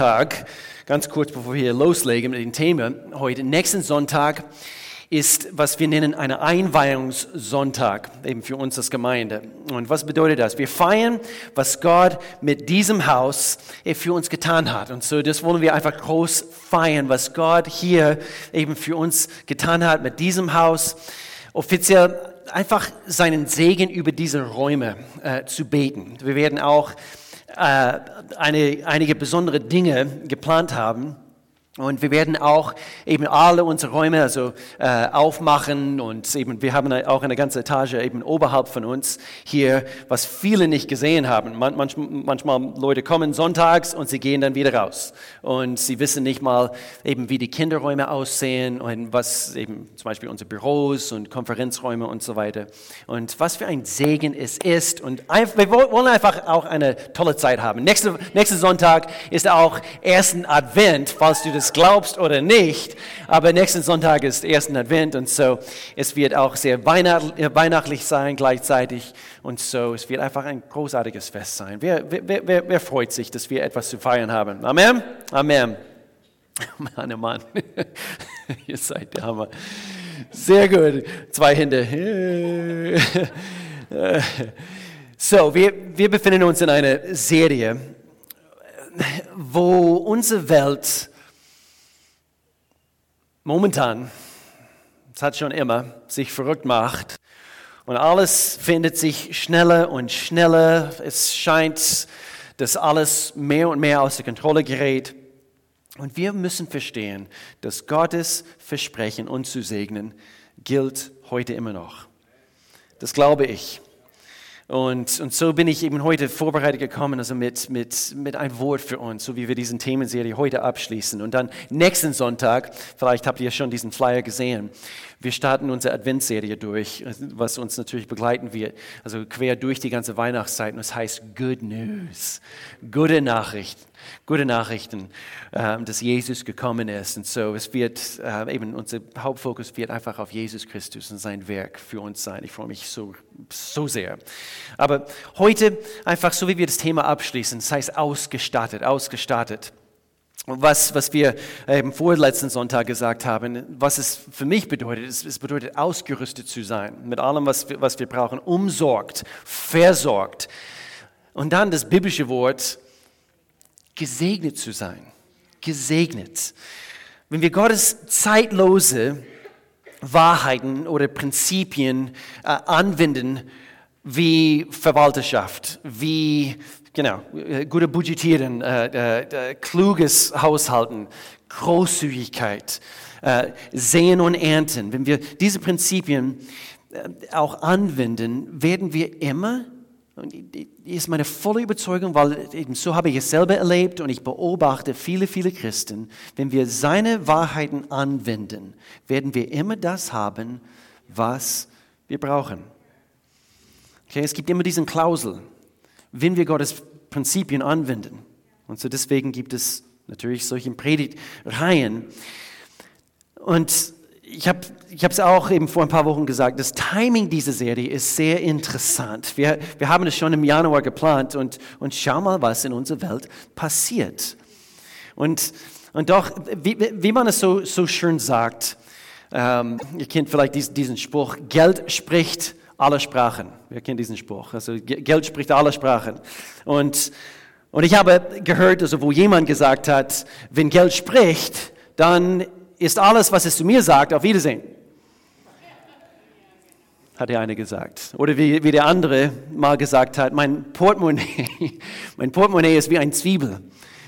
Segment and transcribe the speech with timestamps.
[0.00, 0.46] Sonntag,
[0.86, 4.44] ganz kurz bevor wir loslegen mit dem Thema heute, nächsten Sonntag
[5.10, 9.42] ist, was wir nennen, ein Einweihungssonntag, eben für uns als Gemeinde.
[9.72, 10.56] Und was bedeutet das?
[10.56, 11.18] Wir feiern,
[11.56, 13.58] was Gott mit diesem Haus
[13.94, 14.92] für uns getan hat.
[14.92, 18.20] Und so, das wollen wir einfach groß feiern, was Gott hier
[18.52, 20.94] eben für uns getan hat mit diesem Haus.
[21.54, 22.16] Offiziell
[22.52, 24.94] einfach seinen Segen über diese Räume
[25.24, 26.18] äh, zu beten.
[26.22, 26.92] Wir werden auch
[27.56, 28.00] äh,
[28.36, 31.16] eine, einige besondere Dinge geplant haben.
[31.78, 32.74] Und wir werden auch
[33.06, 37.94] eben alle unsere Räume also äh, aufmachen und eben wir haben auch eine ganze Etage
[37.94, 41.56] eben oberhalb von uns hier, was viele nicht gesehen haben.
[41.56, 46.42] Man, manchmal, Leute kommen sonntags und sie gehen dann wieder raus und sie wissen nicht
[46.42, 46.72] mal
[47.04, 52.24] eben wie die Kinderräume aussehen und was eben zum Beispiel unsere Büros und Konferenzräume und
[52.24, 52.66] so weiter.
[53.06, 57.62] Und was für ein Segen es ist und wir wollen einfach auch eine tolle Zeit
[57.62, 57.84] haben.
[57.84, 62.96] Nächste, nächsten Sonntag ist auch ersten Advent, falls du das es glaubst oder nicht.
[63.26, 65.58] Aber nächsten Sonntag ist ersten Advent und so,
[65.96, 69.12] es wird auch sehr weihnachtlich sein gleichzeitig.
[69.42, 71.76] Und so, es wird einfach ein großartiges Fest sein.
[71.80, 74.64] Wer, wer, wer, wer freut sich, dass wir etwas zu feiern haben?
[74.64, 75.02] Amen?
[75.30, 75.76] Amen.
[76.96, 77.44] Mann, oh Mann,
[78.66, 79.48] ihr seid der Hammer.
[80.30, 81.04] Sehr gut.
[81.30, 81.86] Zwei Hände.
[85.20, 87.76] So, wir, wir befinden uns in einer Serie,
[89.34, 91.10] wo unsere Welt
[93.48, 94.10] momentan,
[95.14, 97.16] es hat schon immer, sich verrückt macht.
[97.86, 100.92] Und alles findet sich schneller und schneller.
[101.02, 102.06] Es scheint,
[102.58, 105.14] dass alles mehr und mehr aus der Kontrolle gerät.
[105.96, 107.26] Und wir müssen verstehen,
[107.62, 110.12] dass Gottes Versprechen, uns zu segnen,
[110.62, 112.06] gilt heute immer noch.
[112.98, 113.80] Das glaube ich.
[114.68, 118.82] Und, und so bin ich eben heute vorbereitet gekommen, also mit, mit, mit einem Wort
[118.82, 121.22] für uns, so wie wir diesen Themenserie heute abschließen.
[121.22, 124.68] Und dann nächsten Sonntag, vielleicht habt ihr schon diesen Flyer gesehen,
[125.20, 127.02] wir starten unsere Adventsserie durch,
[127.34, 130.74] was uns natürlich begleiten wird, also quer durch die ganze Weihnachtszeit.
[130.74, 132.42] Und es heißt Good News,
[132.92, 133.87] gute Nachrichten,
[134.26, 135.10] gute Nachrichten,
[135.52, 137.16] ähm, dass Jesus gekommen ist.
[137.16, 141.48] Und so, es wird äh, eben, unser Hauptfokus wird einfach auf Jesus Christus und sein
[141.48, 142.42] Werk für uns sein.
[142.44, 143.14] Ich freue mich so,
[143.50, 144.18] so sehr.
[144.76, 145.06] Aber
[145.38, 149.72] heute einfach so, wie wir das Thema abschließen, das heißt ausgestattet, ausgestattet
[150.48, 151.34] was, was wir
[151.66, 156.48] eben vor letzten Sonntag gesagt haben, was es für mich bedeutet, es, es bedeutet ausgerüstet
[156.48, 160.48] zu sein mit allem, was wir, was wir brauchen, umsorgt, versorgt.
[161.34, 162.78] Und dann das biblische Wort,
[163.98, 165.00] gesegnet zu sein,
[165.60, 166.54] gesegnet.
[167.28, 169.22] Wenn wir Gottes zeitlose
[170.00, 172.12] Wahrheiten oder Prinzipien
[172.44, 173.42] äh, anwenden,
[174.04, 176.56] wie Verwalterschaft, wie
[176.94, 181.06] Genau, äh, gute Budgetieren, äh, äh, äh, kluges Haushalten,
[181.48, 182.80] Großzügigkeit,
[183.22, 184.92] äh, Sehen und Ernten.
[184.92, 186.40] Wenn wir diese Prinzipien
[187.30, 189.66] auch anwenden, werden wir immer,
[190.18, 194.08] und die ist meine volle Überzeugung, weil eben so habe ich es selber erlebt und
[194.08, 198.74] ich beobachte viele, viele Christen, wenn wir seine Wahrheiten anwenden,
[199.06, 200.60] werden wir immer das haben,
[201.08, 201.68] was
[202.08, 202.64] wir brauchen.
[204.08, 205.40] Okay, es gibt immer diesen Klausel
[206.12, 208.20] wenn wir Gottes Prinzipien anwenden.
[208.66, 212.06] Und so deswegen gibt es natürlich solche Predigtreihen.
[213.36, 213.94] Und
[214.30, 214.60] ich habe
[215.12, 219.32] es auch eben vor ein paar Wochen gesagt, das Timing dieser Serie ist sehr interessant.
[219.36, 223.00] Wir, wir haben es schon im Januar geplant und, und schau mal, was in unserer
[223.02, 224.36] Welt passiert.
[225.14, 225.52] Und,
[225.92, 226.30] und doch,
[226.62, 228.76] wie, wie man es so, so schön sagt,
[229.32, 233.48] ähm, ihr kennt vielleicht diesen, diesen Spruch, Geld spricht alle Sprachen.
[233.68, 234.54] Wir kennen diesen Spruch.
[234.54, 236.20] Also Geld spricht alle Sprachen.
[236.64, 237.12] Und,
[237.70, 242.46] und ich habe gehört, also wo jemand gesagt hat, wenn Geld spricht, dann
[242.78, 244.62] ist alles, was es zu mir sagt, auf Wiedersehen.
[247.16, 248.14] Hat der eine gesagt.
[248.16, 251.78] Oder wie, wie der andere mal gesagt hat, mein Portemonnaie,
[252.16, 253.60] mein Portemonnaie ist wie ein Zwiebel.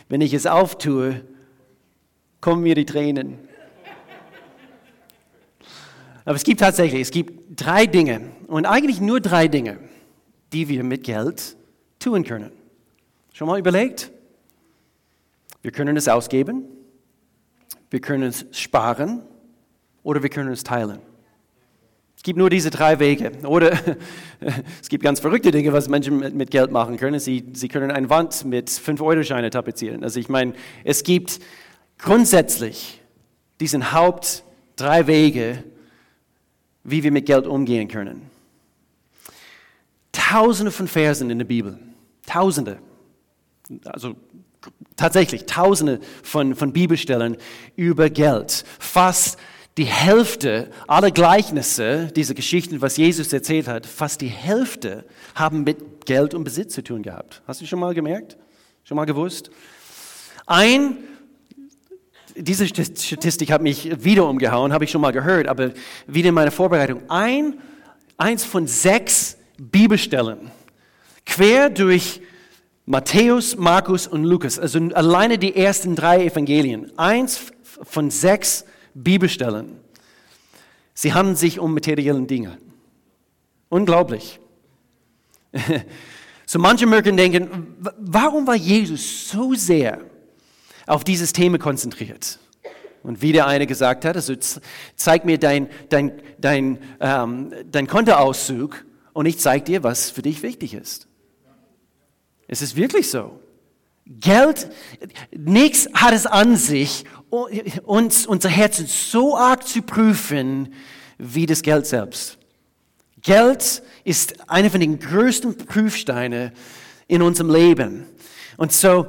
[0.08, 1.24] Wenn ich es auftue,
[2.40, 3.38] kommen mir die Tränen.
[6.24, 9.78] Aber es gibt tatsächlich, es gibt drei Dinge und eigentlich nur drei Dinge,
[10.52, 11.56] die wir mit Geld
[11.98, 12.52] tun können.
[13.32, 14.12] Schon mal überlegt?
[15.62, 16.64] Wir können es ausgeben,
[17.90, 19.22] wir können es sparen
[20.02, 21.00] oder wir können es teilen.
[22.16, 23.32] Es gibt nur diese drei Wege.
[23.46, 23.72] Oder
[24.80, 27.18] es gibt ganz verrückte Dinge, was Menschen mit Geld machen können.
[27.18, 30.04] Sie, sie können eine Wand mit 5-Euro-Scheine tapezieren.
[30.04, 30.52] Also ich meine,
[30.84, 31.40] es gibt
[31.96, 33.00] grundsätzlich
[33.58, 34.44] diesen Haupt
[34.76, 35.64] drei Wege,
[36.84, 38.22] wie wir mit Geld umgehen können.
[40.12, 41.78] Tausende von Versen in der Bibel,
[42.26, 42.78] Tausende,
[43.84, 44.14] also
[44.96, 47.36] tatsächlich Tausende von, von Bibelstellen
[47.76, 48.64] über Geld.
[48.78, 49.38] Fast
[49.78, 56.04] die Hälfte aller Gleichnisse, diese Geschichten, was Jesus erzählt hat, fast die Hälfte haben mit
[56.04, 57.40] Geld und Besitz zu tun gehabt.
[57.46, 58.36] Hast du schon mal gemerkt?
[58.84, 59.50] Schon mal gewusst?
[60.46, 60.98] Ein,
[62.34, 65.70] diese Statistik hat mich wieder umgehauen, habe ich schon mal gehört, aber
[66.06, 67.02] wieder in meiner Vorbereitung.
[67.08, 67.58] Ein,
[68.16, 70.50] eins von sechs Bibelstellen,
[71.24, 72.20] quer durch
[72.86, 79.78] Matthäus, Markus und Lukas, also alleine die ersten drei Evangelien, eins von sechs Bibelstellen.
[80.94, 82.58] Sie handeln sich um materielle Dinge.
[83.68, 84.40] Unglaublich.
[86.50, 90.00] So manche mögen denken, warum war Jesus so sehr
[90.84, 92.40] auf dieses Thema konzentriert?
[93.04, 94.34] Und wie der eine gesagt hat, also
[94.96, 100.42] zeig mir dein, dein, dein, ähm, dein Kontoauszug und ich zeige dir, was für dich
[100.42, 101.06] wichtig ist.
[102.52, 103.38] Es ist wirklich so.
[104.06, 104.70] Geld,
[105.30, 107.04] nichts hat es an sich,
[107.84, 110.74] uns, unser Herzen so arg zu prüfen,
[111.16, 112.38] wie das Geld selbst.
[113.22, 116.50] Geld ist einer von den größten Prüfsteinen
[117.06, 118.04] in unserem Leben.
[118.56, 119.06] Und so,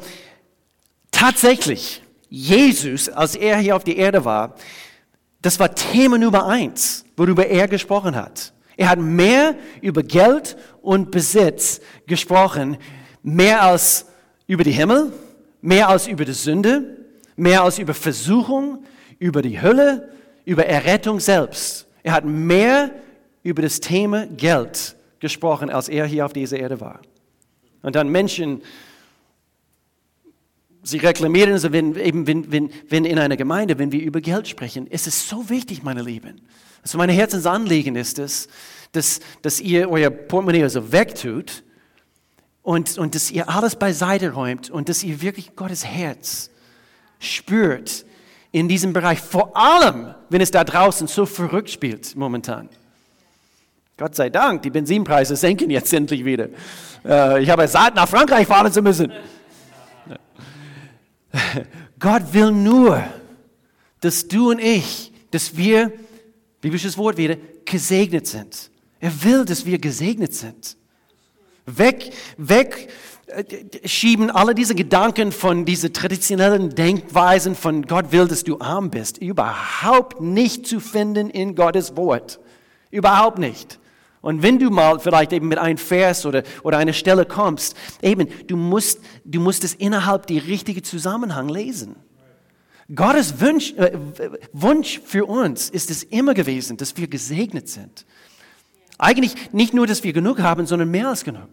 [1.10, 4.56] tatsächlich, Jesus, als er hier auf der Erde war,
[5.42, 8.54] das war Thema Nummer eins, worüber er gesprochen hat.
[8.78, 12.78] Er hat mehr über Geld und Besitz gesprochen
[13.24, 14.06] mehr als
[14.48, 15.14] über die Himmel,
[15.62, 16.98] mehr als über die Sünde,
[17.36, 18.84] mehr als über Versuchung,
[19.20, 20.10] über die Hölle,
[20.46, 21.88] über Errettung selbst.
[22.04, 22.92] Er hat mehr
[23.44, 27.02] über das Thema Geld gesprochen, als er hier auf dieser Erde war.
[27.82, 28.62] Und dann Menschen,
[30.84, 34.48] sie reklamieren, also wenn, eben wenn, wenn, wenn in einer Gemeinde, wenn wir über Geld
[34.48, 36.42] sprechen, ist es so wichtig, meine Lieben.
[36.82, 38.48] Also mein Herzensanliegen ist es,
[38.92, 41.64] dass, dass ihr euer Portemonnaie so wegtut
[42.64, 46.50] und, und dass ihr alles beiseite räumt und dass ihr wirklich Gottes Herz
[47.20, 48.06] spürt
[48.52, 49.20] in diesem Bereich.
[49.20, 52.70] Vor allem, wenn es da draußen so verrückt spielt momentan.
[53.98, 56.50] Gott sei Dank, die Benzinpreise senken jetzt endlich wieder.
[57.06, 59.12] Äh, ich habe satt, nach Frankreich fahren zu müssen.
[62.00, 63.04] Gott will nur,
[64.00, 65.92] dass du und ich, dass wir,
[66.62, 68.72] biblisches Wort wieder, gesegnet sind.
[69.00, 70.76] Er will, dass wir gesegnet sind.
[71.66, 72.90] Weg, weg
[73.28, 78.90] äh, schieben alle diese Gedanken von diesen traditionellen Denkweisen von Gott will, dass du arm
[78.90, 82.40] bist, überhaupt nicht zu finden in Gottes Wort.
[82.90, 83.80] Überhaupt nicht.
[84.22, 88.28] Und wenn du mal vielleicht eben mit einem Vers oder, oder einer Stelle kommst, eben,
[88.48, 91.96] du musst, du musst es innerhalb die richtige Zusammenhang lesen.
[92.94, 93.98] Gottes Wunsch, äh,
[94.52, 98.06] Wunsch für uns ist es immer gewesen, dass wir gesegnet sind.
[99.02, 101.50] Eigentlich nicht nur, dass wir genug haben, sondern mehr als genug.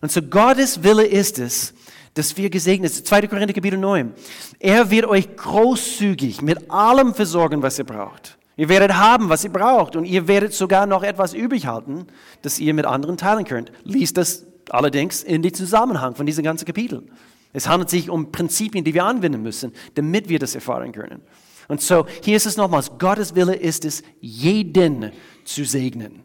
[0.00, 1.74] Und so Gottes Wille ist es,
[2.14, 3.04] dass wir gesegnet sind.
[3.04, 3.26] 2.
[3.26, 4.14] Korinther Kapitel 9.
[4.60, 8.38] Er wird euch großzügig mit allem versorgen, was ihr braucht.
[8.56, 9.96] Ihr werdet haben, was ihr braucht.
[9.96, 12.06] Und ihr werdet sogar noch etwas übrig halten,
[12.42, 13.72] das ihr mit anderen teilen könnt.
[13.82, 17.02] Lies das allerdings in den Zusammenhang von diesem ganzen Kapitel.
[17.52, 21.22] Es handelt sich um Prinzipien, die wir anwenden müssen, damit wir das erfahren können.
[21.70, 25.12] Und so, hier ist es nochmals, Gottes Wille ist es, jeden
[25.44, 26.24] zu segnen.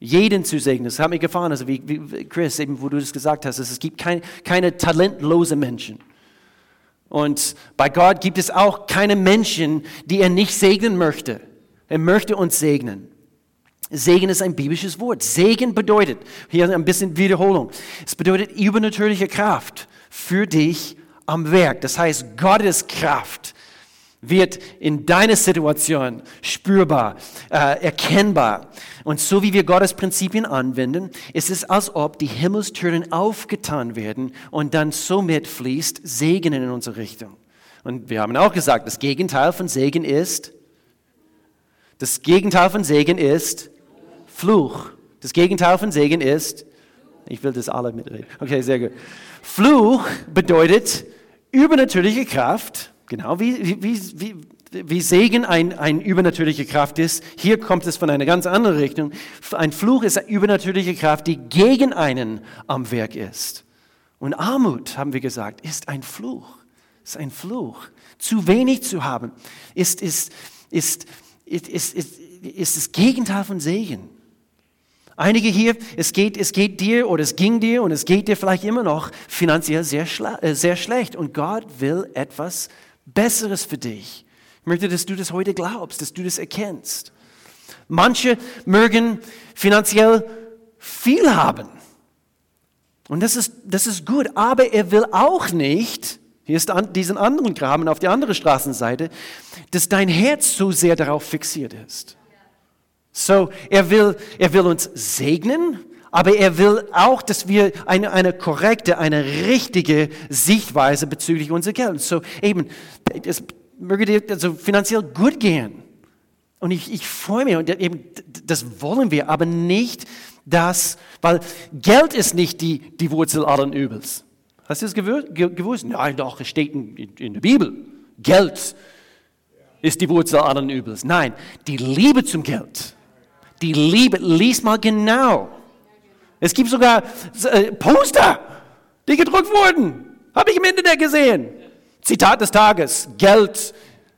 [0.00, 0.86] Jeden zu segnen.
[0.86, 3.78] Das hat mir gefallen, also wie, wie Chris, eben wo du das gesagt hast, es
[3.78, 6.00] gibt kein, keine talentlose Menschen.
[7.08, 11.40] Und bei Gott gibt es auch keine Menschen, die er nicht segnen möchte.
[11.86, 13.06] Er möchte uns segnen.
[13.88, 15.22] Segen ist ein biblisches Wort.
[15.22, 16.18] Segen bedeutet,
[16.48, 17.70] hier ein bisschen Wiederholung,
[18.04, 21.82] es bedeutet übernatürliche Kraft für dich am Werk.
[21.82, 23.54] Das heißt, Gottes Kraft
[24.20, 27.16] wird in deiner Situation spürbar,
[27.50, 28.70] äh, erkennbar.
[29.04, 34.32] Und so wie wir Gottes Prinzipien anwenden, ist es, als ob die Himmelstüren aufgetan werden
[34.50, 37.36] und dann somit fließt Segen in unsere Richtung.
[37.84, 40.52] Und wir haben auch gesagt, das Gegenteil von Segen ist,
[41.98, 43.70] das Gegenteil von Segen ist
[44.26, 44.90] Fluch.
[45.20, 46.66] Das Gegenteil von Segen ist,
[47.28, 48.26] ich will das alle mitreden.
[48.38, 48.92] Okay, sehr gut.
[49.40, 51.06] Fluch bedeutet
[51.52, 54.34] übernatürliche Kraft Genau wie, wie, wie,
[54.72, 59.12] wie Segen ein, ein übernatürliche Kraft ist, hier kommt es von einer ganz anderen Richtung.
[59.52, 63.64] Ein Fluch ist eine übernatürliche Kraft, die gegen einen am Werk ist.
[64.18, 66.56] Und Armut, haben wir gesagt, ist ein Fluch.
[67.04, 67.86] Ist ein Fluch.
[68.18, 69.30] Zu wenig zu haben,
[69.74, 70.32] ist, ist,
[70.70, 71.06] ist,
[71.44, 74.08] ist, ist, ist, ist das Gegenteil von Segen.
[75.18, 78.36] Einige hier, es geht, es geht dir oder es ging dir und es geht dir
[78.36, 80.06] vielleicht immer noch finanziell sehr,
[80.42, 81.16] äh, sehr schlecht.
[81.16, 82.68] Und Gott will etwas
[83.06, 84.26] Besseres für dich.
[84.60, 87.12] Ich möchte, dass du das heute glaubst, dass du das erkennst.
[87.88, 89.20] Manche mögen
[89.54, 90.28] finanziell
[90.78, 91.68] viel haben.
[93.08, 97.16] Und das ist, das ist gut, aber er will auch nicht, hier ist an, diesen
[97.16, 99.10] anderen Graben auf der anderen Straßenseite,
[99.70, 102.16] dass dein Herz so sehr darauf fixiert ist.
[103.12, 105.78] So, er will, er will uns segnen,
[106.16, 112.00] aber er will auch, dass wir eine, eine korrekte, eine richtige Sichtweise bezüglich unser Geld.
[112.00, 112.68] So eben,
[113.22, 113.42] es
[113.78, 115.82] möge dir also finanziell gut gehen.
[116.58, 118.02] Und ich, ich freue mich und eben,
[118.46, 120.06] das wollen wir, aber nicht
[120.46, 121.40] das, weil
[121.74, 124.24] Geld ist nicht die, die Wurzel allen Übels.
[124.66, 125.84] Hast du das gewusst?
[125.84, 127.74] Nein, doch, es steht in, in der Bibel.
[128.20, 128.74] Geld
[129.82, 131.04] ist die Wurzel allen Übels.
[131.04, 131.34] Nein,
[131.66, 132.96] die Liebe zum Geld.
[133.60, 135.50] Die Liebe, lies mal genau.
[136.40, 137.02] Es gibt sogar
[137.44, 138.40] äh, Poster,
[139.08, 140.18] die gedruckt wurden.
[140.34, 141.48] Habe ich im Internet gesehen.
[142.02, 143.08] Zitat des Tages.
[143.16, 143.74] Geld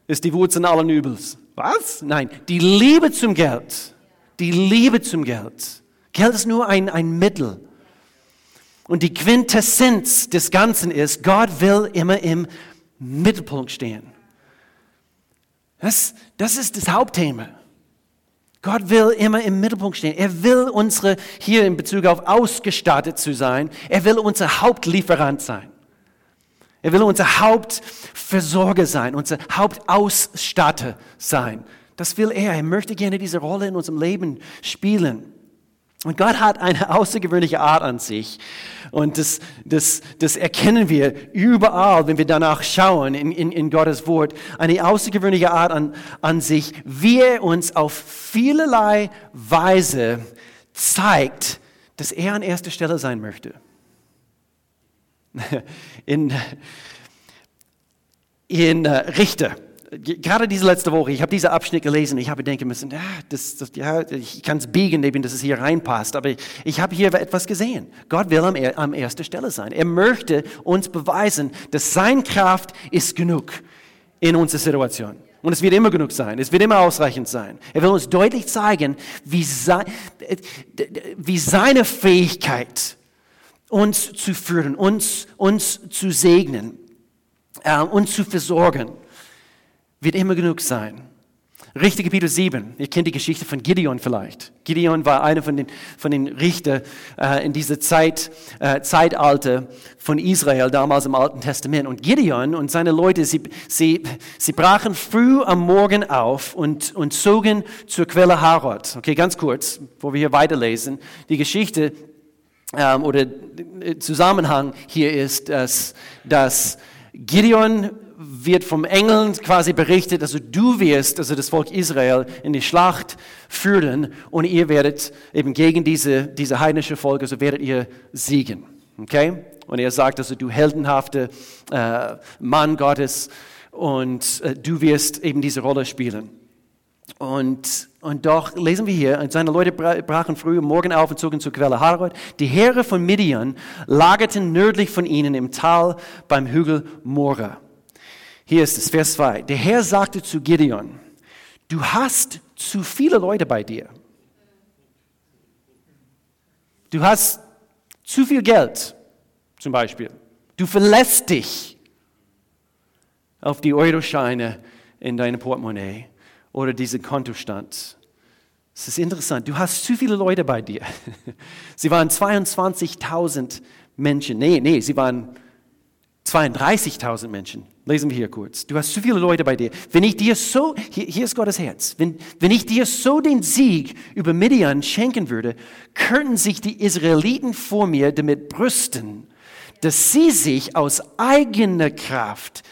[0.07, 1.39] ist die Wurzel allen Übels.
[1.55, 2.03] Was?
[2.03, 3.95] Nein, die Liebe zum Geld.
[4.39, 5.83] Die Liebe zum Geld.
[6.13, 7.61] Geld ist nur ein, ein Mittel.
[8.89, 12.47] Und die Quintessenz des Ganzen ist, Gott will immer im
[12.99, 14.13] Mittelpunkt stehen.
[15.79, 17.49] Das, das ist das Hauptthema.
[18.63, 20.17] Gott will immer im Mittelpunkt stehen.
[20.17, 25.71] Er will unsere, hier in Bezug auf ausgestattet zu sein, er will unser Hauptlieferant sein.
[26.83, 31.65] Er will unser Hauptversorger sein, unser Hauptausstatter sein.
[31.97, 32.55] Das will er.
[32.55, 35.33] Er möchte gerne diese Rolle in unserem Leben spielen.
[36.05, 38.39] Und Gott hat eine außergewöhnliche Art an sich.
[38.93, 44.07] Und das, das, das erkennen wir überall, wenn wir danach schauen in, in, in Gottes
[44.07, 44.33] Wort.
[44.59, 50.21] Eine außergewöhnliche Art an, an sich, wie er uns auf vielerlei Weise
[50.73, 51.59] zeigt,
[51.97, 53.55] dass er an erster Stelle sein möchte.
[56.07, 56.33] In,
[58.49, 59.57] in äh, Richter
[59.91, 63.57] gerade diese letzte Woche, ich habe diesen Abschnitt gelesen, ich habe denken müssen, ja, das,
[63.57, 67.13] das, ja, ich kann es biegen, eben, dass es hier reinpasst, aber ich, habe hier
[67.15, 67.89] etwas gesehen.
[68.09, 69.73] Gott will am, am ersten Stelle sein.
[69.73, 73.53] Er möchte uns beweisen, dass seine Kraft ist genug
[74.21, 75.17] in unserer Situation.
[75.41, 77.59] Und es wird immer genug sein, es wird immer ausreichend sein.
[77.73, 79.85] Er will uns deutlich zeigen, wie, sein,
[81.17, 82.97] wie seine Fähigkeit,
[83.71, 86.79] uns zu führen, uns, uns zu segnen,
[87.63, 88.91] äh, uns zu versorgen,
[90.01, 91.09] wird immer genug sein.
[91.79, 94.53] Richter Kapitel 7, ihr kennt die Geschichte von Gideon vielleicht.
[94.65, 96.83] Gideon war einer von den, von den Richtern
[97.21, 101.87] äh, in dieser Zeit, äh, Zeitalter von Israel, damals im Alten Testament.
[101.87, 104.03] Und Gideon und seine Leute, sie, sie,
[104.39, 108.97] sie brachen früh am Morgen auf und, und zogen zur Quelle Harod.
[108.97, 110.99] Okay, ganz kurz, bevor wir hier weiterlesen.
[111.29, 111.93] Die Geschichte
[112.77, 113.27] ähm, oder
[113.99, 116.79] Zusammenhang hier ist, dass, dass
[117.13, 122.63] Gideon wird vom Engeln quasi berichtet, also du wirst, also das Volk Israel, in die
[122.63, 123.17] Schlacht
[123.49, 128.65] führen und ihr werdet eben gegen diese, diese heidnische Volk, also werdet ihr siegen.
[129.01, 129.45] Okay?
[129.69, 131.31] Und er sagt, also du heldenhafte
[131.71, 133.29] äh, Mann Gottes
[133.71, 136.31] und äh, du wirst eben diese Rolle spielen.
[137.19, 141.39] Und, und doch lesen wir hier, seine Leute brachen früh am Morgen auf und zogen
[141.39, 142.13] zur Quelle Harod.
[142.41, 143.55] Die Heere von Midian
[143.87, 145.97] lagerten nördlich von ihnen im Tal
[146.27, 147.59] beim Hügel Mora.
[148.49, 149.43] Hier ist es, Vers 2.
[149.43, 150.99] Der Herr sagte zu Gideon,
[151.69, 153.91] du hast zu viele Leute bei dir.
[156.89, 157.41] Du hast
[158.03, 158.97] zu viel Geld,
[159.61, 160.11] zum Beispiel.
[160.57, 161.77] Du verlässt dich
[163.43, 164.61] auf die Euroscheine
[164.99, 166.07] in deinem Portemonnaie
[166.51, 167.99] oder diesen Kontostand.
[168.75, 170.81] Es ist interessant, du hast zu viele Leute bei dir.
[171.77, 173.61] Sie waren 22.000
[173.99, 174.39] Menschen.
[174.39, 175.37] Nee, nee, sie waren
[176.29, 177.67] 32.000 Menschen.
[177.87, 178.67] Lesen wir hier kurz.
[178.67, 179.71] Du hast zu viele Leute bei dir.
[179.93, 183.43] Wenn ich dir so, hier, hier ist Gottes Herz, wenn, wenn ich dir so den
[183.43, 185.57] Sieg über Midian schenken würde,
[185.95, 189.27] könnten sich die Israeliten vor mir damit brüsten,
[189.81, 192.63] dass sie sich aus eigener Kraft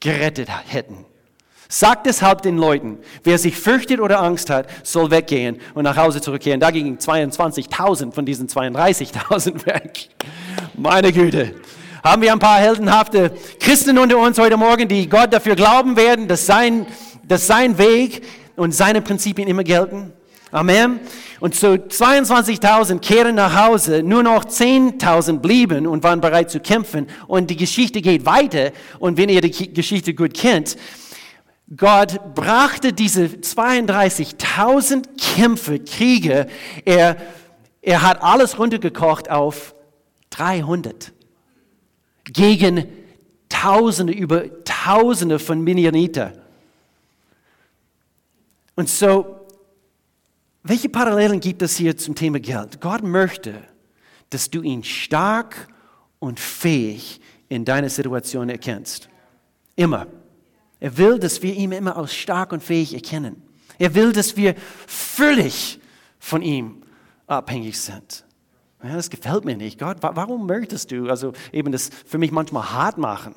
[0.00, 1.06] gerettet hätten.
[1.68, 6.20] Sag deshalb den Leuten, wer sich fürchtet oder Angst hat, soll weggehen und nach Hause
[6.20, 6.60] zurückkehren.
[6.60, 10.10] Da gingen 22.000 von diesen 32.000 weg.
[10.74, 11.54] Meine Güte
[12.06, 16.28] haben wir ein paar heldenhafte Christen unter uns heute Morgen, die Gott dafür glauben werden,
[16.28, 16.86] dass sein,
[17.26, 18.22] dass sein Weg
[18.54, 20.12] und seine Prinzipien immer gelten.
[20.52, 21.00] Amen.
[21.40, 27.08] Und so 22.000 kehren nach Hause, nur noch 10.000 blieben und waren bereit zu kämpfen.
[27.26, 28.70] Und die Geschichte geht weiter.
[29.00, 30.76] Und wenn ihr die Geschichte gut kennt,
[31.76, 36.46] Gott brachte diese 32.000 Kämpfe, Kriege,
[36.84, 37.16] er,
[37.82, 39.74] er hat alles runtergekocht auf
[40.30, 41.15] 300
[42.32, 42.86] gegen
[43.48, 46.32] Tausende, über Tausende von Midianiter.
[48.74, 49.46] Und so,
[50.62, 52.80] welche Parallelen gibt es hier zum Thema Geld?
[52.80, 53.62] Gott möchte,
[54.30, 55.68] dass du ihn stark
[56.18, 59.08] und fähig in deiner Situation erkennst.
[59.76, 60.08] Immer.
[60.80, 63.42] Er will, dass wir ihn immer als stark und fähig erkennen.
[63.78, 64.54] Er will, dass wir
[64.86, 65.80] völlig
[66.18, 66.82] von ihm
[67.26, 68.25] abhängig sind.
[68.94, 69.78] Das gefällt mir nicht.
[69.78, 73.34] Gott, warum möchtest du also eben das für mich manchmal hart machen?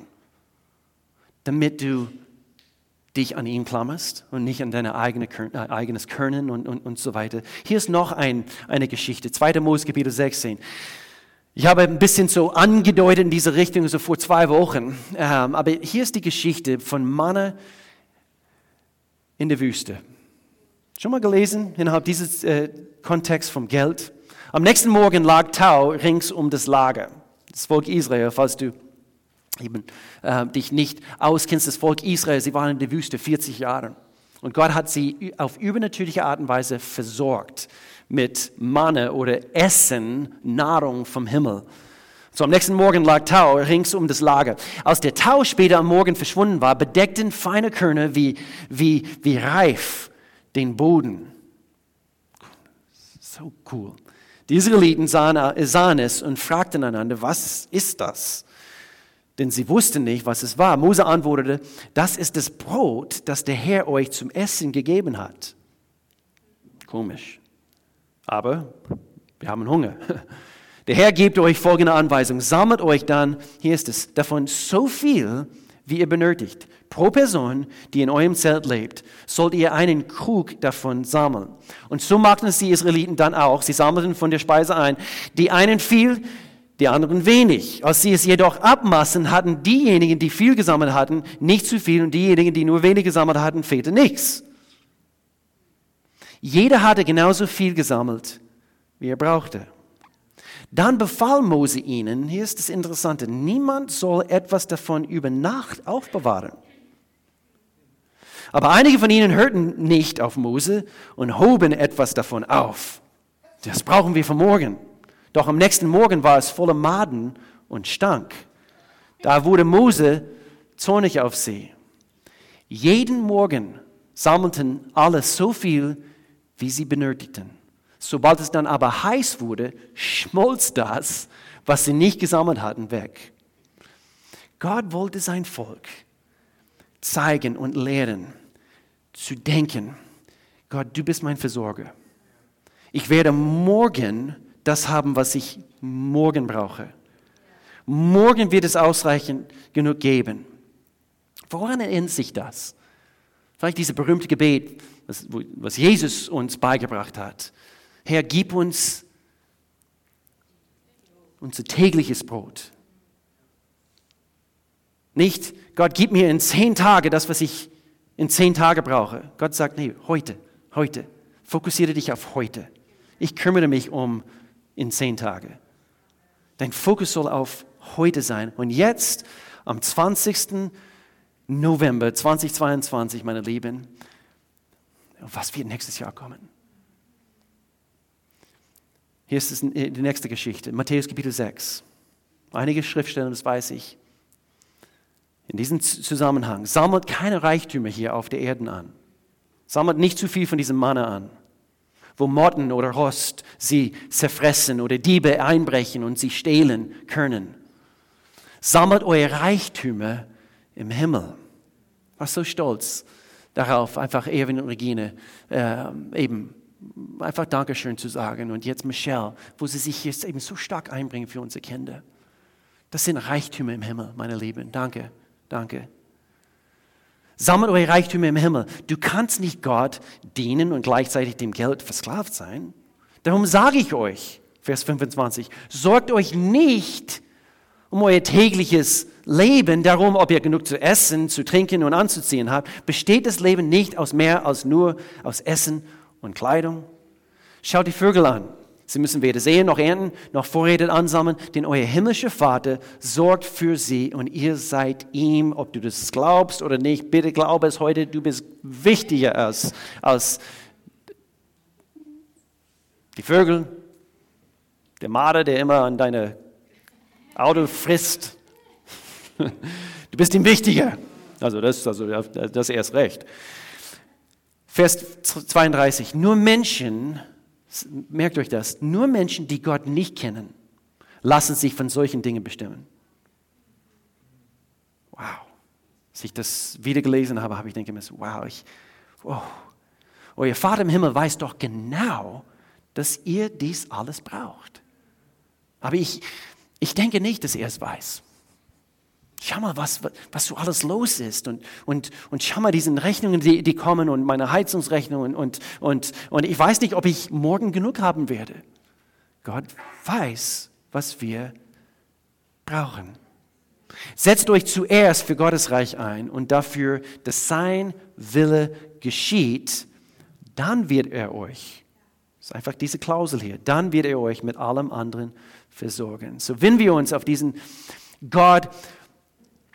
[1.44, 2.08] Damit du
[3.16, 6.98] dich an ihn klammerst und nicht an dein eigene, äh, eigenes Können und, und, und
[6.98, 7.42] so weiter.
[7.64, 9.60] Hier ist noch ein, eine Geschichte, 2.
[9.60, 10.58] Mose Kapitel 16.
[11.54, 14.96] Ich habe ein bisschen so angedeutet in diese Richtung, so vor zwei Wochen.
[15.16, 17.56] Ähm, aber hier ist die Geschichte von Manne
[19.38, 19.98] in der Wüste.
[20.98, 22.68] Schon mal gelesen innerhalb dieses äh,
[23.02, 24.12] Kontext vom Geld?
[24.52, 27.08] Am nächsten Morgen lag Tau rings um das Lager.
[27.52, 28.72] Das Volk Israel, falls du
[29.60, 29.84] eben,
[30.22, 33.94] äh, dich nicht auskennst, das Volk Israel, sie waren in der Wüste 40 Jahre.
[34.40, 37.68] Und Gott hat sie auf übernatürliche Art und Weise versorgt
[38.08, 41.62] mit Manne oder Essen, Nahrung vom Himmel.
[42.32, 44.56] So am nächsten Morgen lag Tau rings um das Lager.
[44.82, 48.36] Als der Tau später am Morgen verschwunden war, bedeckten feine Körner wie,
[48.68, 50.10] wie, wie reif
[50.56, 51.30] den Boden.
[53.20, 53.94] So cool.
[54.50, 58.44] Die Israeliten sahen, sahen es und fragten einander, was ist das?
[59.40, 60.76] denn sie wussten nicht, was es war.
[60.76, 61.60] Mose antwortete,
[61.94, 65.56] das ist das Brot, das der Herr euch zum Essen gegeben hat.
[66.86, 67.40] Komisch.
[68.26, 68.74] Aber
[69.40, 69.96] wir haben Hunger.
[70.86, 72.40] Der Herr gibt euch folgende Anweisung.
[72.40, 75.46] Sammelt euch dann, hier ist es, davon so viel,
[75.86, 76.68] wie ihr benötigt.
[76.88, 81.48] Pro Person, die in eurem Zelt lebt, sollt ihr einen Krug davon sammeln.
[81.88, 83.62] Und so machten es die Israeliten dann auch.
[83.62, 84.96] Sie sammelten von der Speise ein.
[85.38, 86.22] Die einen viel,
[86.80, 87.84] die anderen wenig.
[87.84, 92.12] Als sie es jedoch abmaßen, hatten diejenigen, die viel gesammelt hatten, nicht zu viel und
[92.12, 94.42] diejenigen, die nur wenig gesammelt hatten, fehlte nichts.
[96.40, 98.40] Jeder hatte genauso viel gesammelt,
[98.98, 99.66] wie er brauchte.
[100.70, 106.52] Dann befahl Mose ihnen, hier ist das Interessante, niemand soll etwas davon über Nacht aufbewahren.
[108.52, 110.84] Aber einige von ihnen hörten nicht auf Mose
[111.16, 113.00] und hoben etwas davon auf.
[113.64, 114.76] Das brauchen wir für morgen.
[115.32, 117.34] Doch am nächsten Morgen war es voller Maden
[117.68, 118.34] und stank.
[119.22, 120.24] Da wurde Mose
[120.76, 121.70] zornig auf sie.
[122.68, 123.78] Jeden Morgen
[124.14, 126.02] sammelten alle so viel,
[126.56, 127.59] wie sie benötigten.
[128.02, 131.28] Sobald es dann aber heiß wurde, schmolz das,
[131.66, 133.32] was sie nicht gesammelt hatten, weg.
[134.58, 135.86] Gott wollte sein Volk
[137.00, 138.32] zeigen und lehren,
[139.12, 139.96] zu denken,
[140.68, 141.92] Gott, du bist mein Versorger.
[142.92, 144.34] Ich werde morgen
[144.64, 146.92] das haben, was ich morgen brauche.
[147.86, 150.46] Morgen wird es ausreichend genug geben.
[151.48, 152.74] Woran erinnert sich das?
[153.58, 157.52] Vielleicht dieses berühmte Gebet, was, Jesus uns beigebracht hat.
[158.10, 159.04] Herr, gib uns
[161.38, 162.72] unser tägliches Brot.
[165.14, 167.70] Nicht, Gott, gib mir in zehn Tage das, was ich
[168.16, 169.30] in zehn Tagen brauche.
[169.38, 170.36] Gott sagt, nee, heute,
[170.74, 171.06] heute.
[171.44, 172.66] Fokussiere dich auf heute.
[173.20, 174.24] Ich kümmere mich um
[174.74, 175.56] in zehn Tage.
[176.56, 177.64] Dein Fokus soll auf
[177.96, 178.52] heute sein.
[178.56, 179.24] Und jetzt,
[179.64, 180.72] am 20.
[181.46, 183.86] November 2022, meine Lieben,
[185.20, 186.48] was wird nächstes Jahr kommen?
[189.30, 191.84] Hier ist die nächste Geschichte, Matthäus Kapitel 6.
[192.50, 193.96] Einige Schriftstellen, das weiß ich.
[195.46, 198.92] In diesem Zusammenhang, sammelt keine Reichtümer hier auf der Erde an.
[199.68, 201.30] Sammelt nicht zu viel von diesem Manne an
[202.16, 207.54] wo Motten oder Rost sie zerfressen oder Diebe einbrechen und sie stehlen können.
[208.60, 210.26] Sammelt eure Reichtümer
[210.74, 211.34] im Himmel.
[212.18, 213.04] War so stolz
[213.54, 215.14] darauf, einfach Erwin und Regine
[215.50, 215.84] äh,
[216.16, 216.52] eben
[217.18, 218.50] einfach Dankeschön zu sagen.
[218.50, 222.02] Und jetzt Michelle, wo sie sich jetzt eben so stark einbringen für unsere Kinder.
[222.90, 224.72] Das sind Reichtümer im Himmel, meine Lieben.
[224.72, 225.10] Danke,
[225.48, 225.88] danke.
[227.36, 228.66] Sammelt eure Reichtümer im Himmel.
[228.86, 230.00] Du kannst nicht Gott
[230.36, 232.74] dienen und gleichzeitig dem Geld versklavt sein.
[233.22, 237.22] Darum sage ich euch, Vers 25, sorgt euch nicht
[237.88, 242.86] um euer tägliches Leben, darum, ob ihr genug zu essen, zu trinken und anzuziehen habt.
[242.86, 245.82] Besteht das Leben nicht aus mehr als nur aus Essen
[246.20, 246.84] und Kleidung?
[247.62, 248.48] Schaut die Vögel an.
[248.90, 253.76] Sie müssen weder sehen noch ernten noch Vorräte ansammeln, denn euer himmlischer Vater sorgt für
[253.76, 257.08] sie und ihr seid ihm, ob du das glaubst oder nicht.
[257.08, 260.40] Bitte glaube es heute, du bist wichtiger als, als
[263.16, 263.68] die Vögel,
[265.00, 266.36] der Marder, der immer an deine
[267.34, 268.36] Auto frisst.
[270.10, 270.98] Du bist ihm wichtiger.
[271.40, 273.24] Also das, also das erst recht.
[274.72, 276.14] Vers 32.
[276.14, 277.18] Nur Menschen
[278.08, 280.54] merkt euch das, nur Menschen, die Gott nicht kennen,
[281.22, 282.86] lassen sich von solchen Dingen bestimmen.
[285.10, 285.40] Wow.
[286.12, 288.64] Als ich das wieder gelesen habe, habe ich denke mir wow, ich,
[289.24, 289.42] wow.
[290.36, 292.44] Euer Vater im Himmel weiß doch genau,
[292.94, 294.82] dass ihr dies alles braucht.
[295.80, 296.20] Aber ich,
[296.78, 298.22] ich denke nicht, dass er es weiß.
[299.42, 300.00] Schau mal, was,
[300.32, 301.48] was so alles los ist.
[301.48, 305.34] Und, und, und schau mal, diese Rechnungen, die, die kommen und meine Heizungsrechnungen.
[305.34, 308.52] Und, und, und ich weiß nicht, ob ich morgen genug haben werde.
[309.42, 309.64] Gott
[310.04, 311.54] weiß, was wir
[312.66, 313.14] brauchen.
[314.14, 319.86] Setzt euch zuerst für Gottes Reich ein und dafür, dass sein Wille geschieht,
[320.54, 321.86] dann wird er euch,
[322.38, 325.32] das ist einfach diese Klausel hier, dann wird er euch mit allem anderen
[325.70, 326.38] versorgen.
[326.40, 327.54] So, wenn wir uns auf diesen
[328.28, 328.68] Gott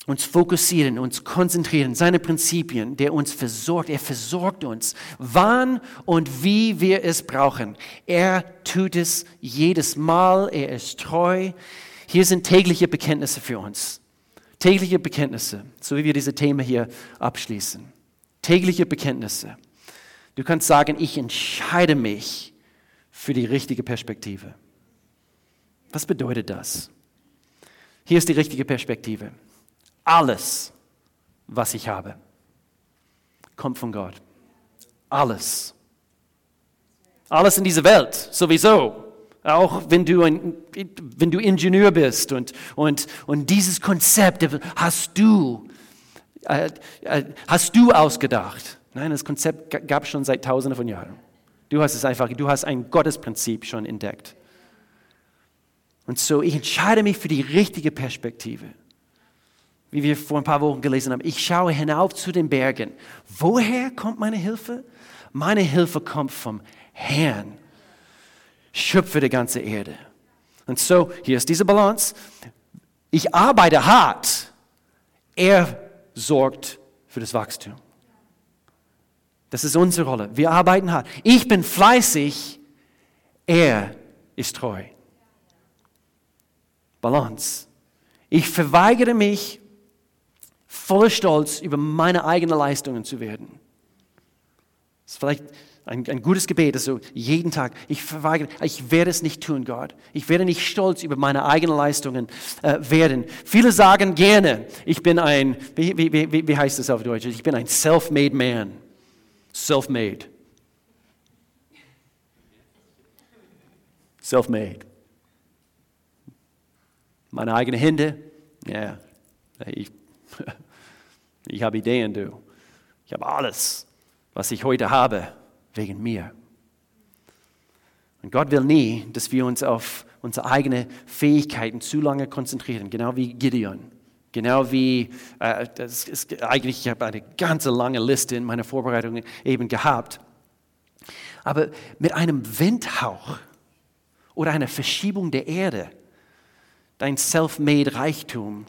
[0.06, 3.90] uns fokussieren, uns konzentrieren, seine Prinzipien, der uns versorgt.
[3.90, 7.76] Er versorgt uns, wann und wie wir es brauchen.
[8.06, 11.52] Er tut es jedes Mal, er ist treu.
[12.08, 14.00] Hier sind tägliche Bekenntnisse für uns.
[14.60, 16.88] Tägliche Bekenntnisse, so wie wir diese Themen hier
[17.20, 17.84] abschließen.
[18.42, 19.58] Tägliche Bekenntnisse.
[20.36, 22.54] Du kannst sagen, ich entscheide mich
[23.10, 24.54] für die richtige Perspektive.
[25.92, 26.92] Was bedeutet das?
[28.06, 29.32] Hier ist die richtige Perspektive.
[30.06, 30.72] Alles,
[31.48, 32.16] was ich habe,
[33.56, 34.22] kommt von Gott.
[35.10, 35.74] Alles.
[37.28, 39.04] Alles in dieser Welt, sowieso.
[39.44, 40.54] Auch wenn du, ein,
[41.18, 45.68] wenn du Ingenieur bist und, und, und dieses Konzept hast du,
[46.44, 46.70] äh,
[47.02, 48.80] äh, hast du ausgedacht.
[48.94, 51.16] Nein, das Konzept gab es schon seit Tausenden von Jahren.
[51.70, 54.36] Du hast es einfach, du hast ein Gottesprinzip schon entdeckt.
[56.06, 58.66] Und so, ich entscheide mich für die richtige Perspektive
[59.96, 62.92] wie wir vor ein paar Wochen gelesen haben, ich schaue hinauf zu den Bergen.
[63.30, 64.84] Woher kommt meine Hilfe?
[65.32, 66.60] Meine Hilfe kommt vom
[66.92, 67.58] Herrn,
[68.74, 69.98] Schöpfer der ganzen Erde.
[70.66, 72.14] Und so, hier ist diese Balance.
[73.10, 74.52] Ich arbeite hart.
[75.34, 75.80] Er
[76.14, 76.78] sorgt
[77.08, 77.76] für das Wachstum.
[79.50, 80.30] Das ist unsere Rolle.
[80.34, 81.08] Wir arbeiten hart.
[81.24, 82.60] Ich bin fleißig.
[83.48, 83.96] Er
[84.36, 84.84] ist treu.
[87.00, 87.68] Balance.
[88.30, 89.62] Ich verweigere mich
[90.76, 93.60] voller Stolz über meine eigenen Leistungen zu werden.
[95.06, 95.44] Das ist vielleicht
[95.86, 99.96] ein, ein gutes Gebet, also jeden Tag, ich verweigere, ich werde es nicht tun, Gott.
[100.14, 102.28] Ich werde nicht stolz über meine eigenen Leistungen
[102.64, 103.26] äh, werden.
[103.46, 107.26] Viele sagen gerne, ich bin ein, wie, wie, wie, wie heißt das auf Deutsch?
[107.26, 108.72] Ich bin ein self-made man.
[109.54, 110.26] Self-made.
[114.22, 114.80] Self-made.
[117.30, 118.18] Meine eigenen Hände,
[118.66, 118.98] ja,
[119.68, 119.92] ich
[121.48, 122.42] Ich habe Ideen, du.
[123.06, 123.88] Ich habe alles,
[124.34, 125.34] was ich heute habe,
[125.74, 126.32] wegen mir.
[128.22, 133.16] Und Gott will nie, dass wir uns auf unsere eigenen Fähigkeiten zu lange konzentrieren, genau
[133.16, 133.92] wie Gideon.
[134.32, 139.22] Genau wie, äh, das ist eigentlich, ich habe eine ganze lange Liste in meiner Vorbereitung
[139.46, 140.20] eben gehabt.
[141.44, 143.38] Aber mit einem Windhauch
[144.34, 145.90] oder einer Verschiebung der Erde,
[146.98, 148.66] dein self-made Reichtum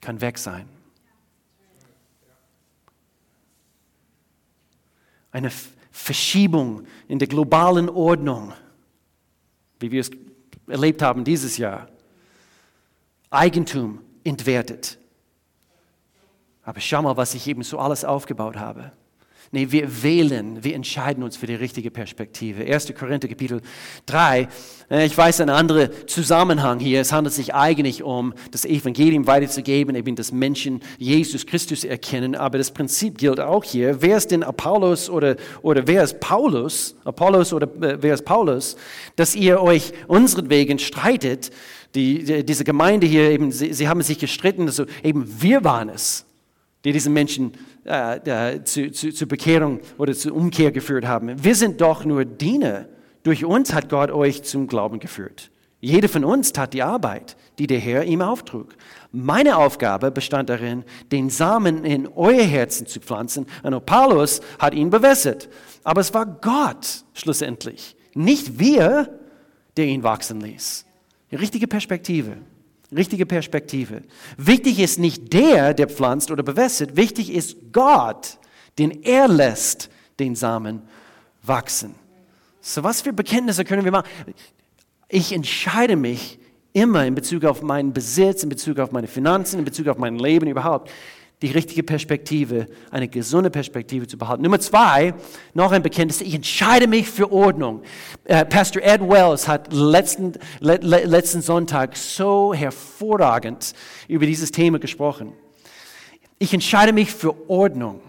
[0.00, 0.68] kann weg sein.
[5.32, 5.50] Eine
[5.90, 8.52] Verschiebung in der globalen Ordnung,
[9.80, 10.10] wie wir es
[10.68, 11.88] erlebt haben dieses Jahr.
[13.30, 14.98] Eigentum entwertet.
[16.62, 18.92] Aber schau mal, was ich eben so alles aufgebaut habe.
[19.54, 22.64] Nee, wir wählen, wir entscheiden uns für die richtige Perspektive.
[22.64, 22.94] 1.
[22.98, 23.60] Korinther Kapitel
[24.06, 24.48] 3.
[24.90, 27.02] Äh, ich weiß einen anderen Zusammenhang hier.
[27.02, 32.34] Es handelt sich eigentlich um das Evangelium weiterzugeben, eben dass Menschen Jesus Christus erkennen.
[32.34, 34.00] Aber das Prinzip gilt auch hier.
[34.00, 36.96] Wer ist denn Apollos oder, oder wer ist Paulus?
[37.04, 38.76] Apollos oder äh, wer ist Paulus?
[39.16, 41.50] Dass ihr euch unseren Wegen streitet.
[41.94, 44.62] Die, die, diese Gemeinde hier eben, sie, sie haben sich gestritten.
[44.62, 46.24] Also eben wir waren es
[46.84, 47.52] die diesen Menschen
[47.84, 51.42] äh, zu, zu, zur Bekehrung oder zur Umkehr geführt haben.
[51.42, 52.86] Wir sind doch nur Diener.
[53.22, 55.50] Durch uns hat Gott euch zum Glauben geführt.
[55.80, 58.76] Jeder von uns tat die Arbeit, die der Herr ihm auftrug.
[59.10, 63.46] Meine Aufgabe bestand darin, den Samen in euer Herzen zu pflanzen.
[63.64, 65.48] Und Apollos hat ihn bewässert.
[65.82, 69.18] Aber es war Gott schlussendlich, nicht wir,
[69.76, 70.84] der ihn wachsen ließ.
[71.32, 72.36] Die richtige Perspektive.
[72.94, 74.02] Richtige Perspektive.
[74.36, 76.96] Wichtig ist nicht der, der pflanzt oder bewässert.
[76.96, 78.38] Wichtig ist Gott,
[78.78, 80.82] den er lässt den Samen
[81.42, 81.94] wachsen.
[82.60, 84.08] So was für Bekenntnisse können wir machen?
[85.08, 86.38] Ich entscheide mich
[86.72, 90.18] immer in Bezug auf meinen Besitz, in Bezug auf meine Finanzen, in Bezug auf mein
[90.18, 90.90] Leben überhaupt,
[91.42, 94.42] die richtige Perspektive, eine gesunde Perspektive zu behalten.
[94.42, 95.12] Nummer zwei,
[95.54, 97.82] noch ein Bekenntnis, ich entscheide mich für Ordnung.
[98.24, 103.74] Äh, Pastor Ed Wells hat letzten, le, letzten Sonntag so hervorragend
[104.06, 105.32] über dieses Thema gesprochen.
[106.38, 108.00] Ich entscheide mich für Ordnung.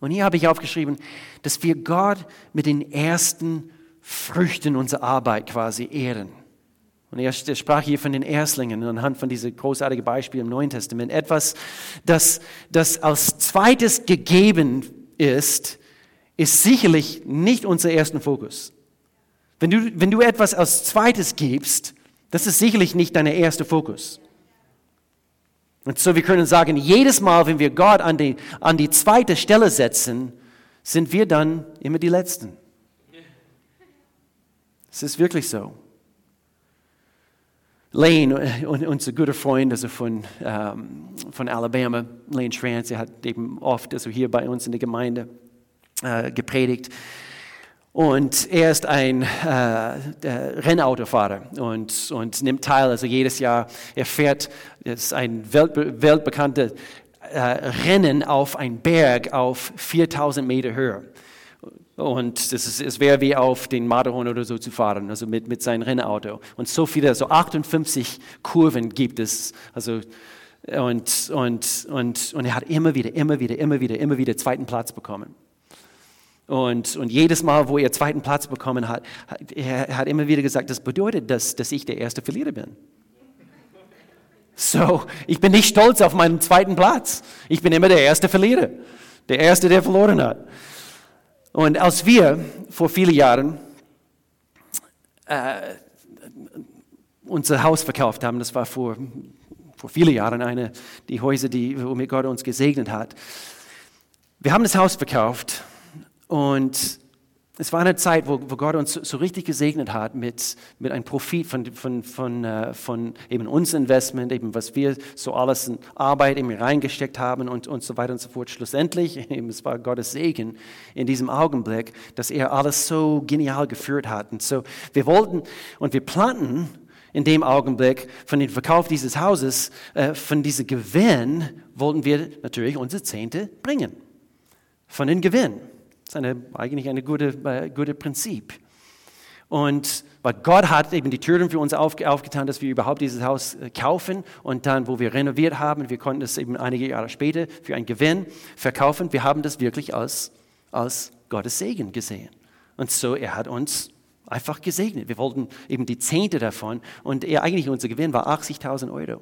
[0.00, 0.96] Und hier habe ich aufgeschrieben,
[1.42, 2.18] dass wir Gott
[2.52, 6.37] mit den ersten Früchten unserer Arbeit quasi ehren.
[7.10, 11.10] Und er sprach hier von den Erstlingen anhand von diesem großartigen Beispiel im Neuen Testament.
[11.10, 11.54] Etwas,
[12.04, 12.40] das,
[12.70, 14.84] das als zweites gegeben
[15.16, 15.78] ist,
[16.36, 18.72] ist sicherlich nicht unser erster Fokus.
[19.58, 21.94] Wenn du, wenn du etwas als zweites gibst,
[22.30, 24.20] das ist sicherlich nicht dein erster Fokus.
[25.84, 29.34] Und so wir können sagen, jedes Mal, wenn wir Gott an die, an die zweite
[29.34, 30.32] Stelle setzen,
[30.82, 32.56] sind wir dann immer die Letzten.
[34.90, 35.72] Es ist wirklich so.
[37.98, 43.92] Lane, unser guter Freund also von, ähm, von Alabama, Lane Schranz, er hat eben oft
[43.92, 45.28] also hier bei uns in der Gemeinde
[46.04, 46.90] äh, gepredigt.
[47.92, 49.26] Und er ist ein äh,
[50.24, 54.48] Rennautofahrer und, und nimmt teil, also jedes Jahr, er fährt,
[54.84, 56.70] es ist ein weltbe weltbekannter
[57.32, 61.02] äh, Rennen auf einen Berg auf 4000 Meter Höhe.
[61.98, 65.48] Und das ist, es wäre wie auf den Matterhorn oder so zu fahren, also mit,
[65.48, 66.40] mit seinem Rennauto.
[66.56, 69.52] Und so viele, so 58 Kurven gibt es.
[69.72, 70.00] Also,
[70.68, 74.64] und, und, und, und er hat immer wieder, immer wieder, immer wieder, immer wieder zweiten
[74.64, 75.34] Platz bekommen.
[76.46, 79.02] Und, und jedes Mal, wo er zweiten Platz bekommen hat,
[79.56, 82.76] er hat immer wieder gesagt, das bedeutet, dass, dass ich der erste Verlierer bin.
[84.54, 87.22] So, ich bin nicht stolz auf meinen zweiten Platz.
[87.48, 88.70] Ich bin immer der erste Verlierer.
[89.28, 90.46] Der erste, der verloren hat.
[91.58, 92.38] Und als wir
[92.70, 93.58] vor vielen Jahren
[95.26, 95.74] äh,
[97.24, 98.96] unser Haus verkauft haben, das war vor,
[99.76, 100.70] vor vielen Jahren eine,
[101.08, 103.16] die Häuser, die, womit Gott uns gesegnet hat.
[104.38, 105.64] Wir haben das Haus verkauft
[106.28, 107.00] und
[107.60, 111.02] es war eine Zeit, wo, wo Gott uns so, richtig gesegnet hat mit, mit einem
[111.02, 115.78] Profit von, von, von, äh, von eben unserem Investment, eben was wir so alles in
[115.96, 118.48] Arbeit eben reingesteckt haben und, und so weiter und so fort.
[118.48, 120.56] Schlussendlich, eben, es war Gottes Segen
[120.94, 124.30] in diesem Augenblick, dass er alles so genial geführt hat.
[124.30, 125.42] Und so, wir wollten
[125.80, 126.68] und wir planten
[127.12, 132.76] in dem Augenblick von dem Verkauf dieses Hauses, äh, von diesem Gewinn, wollten wir natürlich
[132.76, 133.96] unsere Zehnte bringen.
[134.86, 135.54] Von dem Gewinn.
[136.08, 138.54] Das ist eine, eigentlich ein gutes äh, gute Prinzip.
[139.50, 143.22] Und weil Gott hat eben die Türen für uns auf, aufgetan, dass wir überhaupt dieses
[143.22, 147.10] Haus äh, kaufen und dann, wo wir renoviert haben, wir konnten es eben einige Jahre
[147.10, 148.24] später für einen Gewinn
[148.56, 149.12] verkaufen.
[149.12, 150.32] Wir haben das wirklich als,
[150.70, 152.30] als Gottes Segen gesehen.
[152.78, 153.90] Und so, er hat uns
[154.26, 155.10] einfach gesegnet.
[155.10, 159.20] Wir wollten eben die Zehnte davon und er, eigentlich unser Gewinn war 80.000 Euro.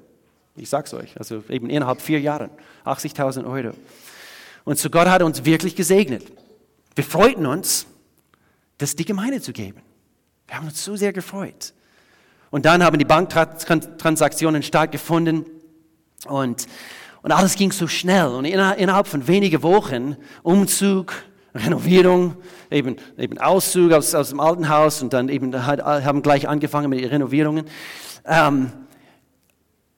[0.54, 2.50] Ich sag's euch, also eben innerhalb vier Jahren
[2.84, 3.72] 80.000 Euro.
[4.64, 6.22] Und so Gott hat uns wirklich gesegnet.
[6.96, 7.86] Wir freuten uns,
[8.78, 9.82] das die Gemeinde zu geben.
[10.48, 11.74] Wir haben uns so sehr gefreut.
[12.50, 15.44] Und dann haben die Banktransaktionen stattgefunden
[16.26, 16.66] und,
[17.22, 18.28] und alles ging so schnell.
[18.28, 21.12] Und innerhalb von wenigen Wochen, Umzug,
[21.54, 22.36] Renovierung,
[22.70, 27.00] eben, eben Auszug aus, aus dem alten Haus und dann eben haben gleich angefangen mit
[27.00, 27.66] den Renovierungen.
[28.24, 28.72] Ähm,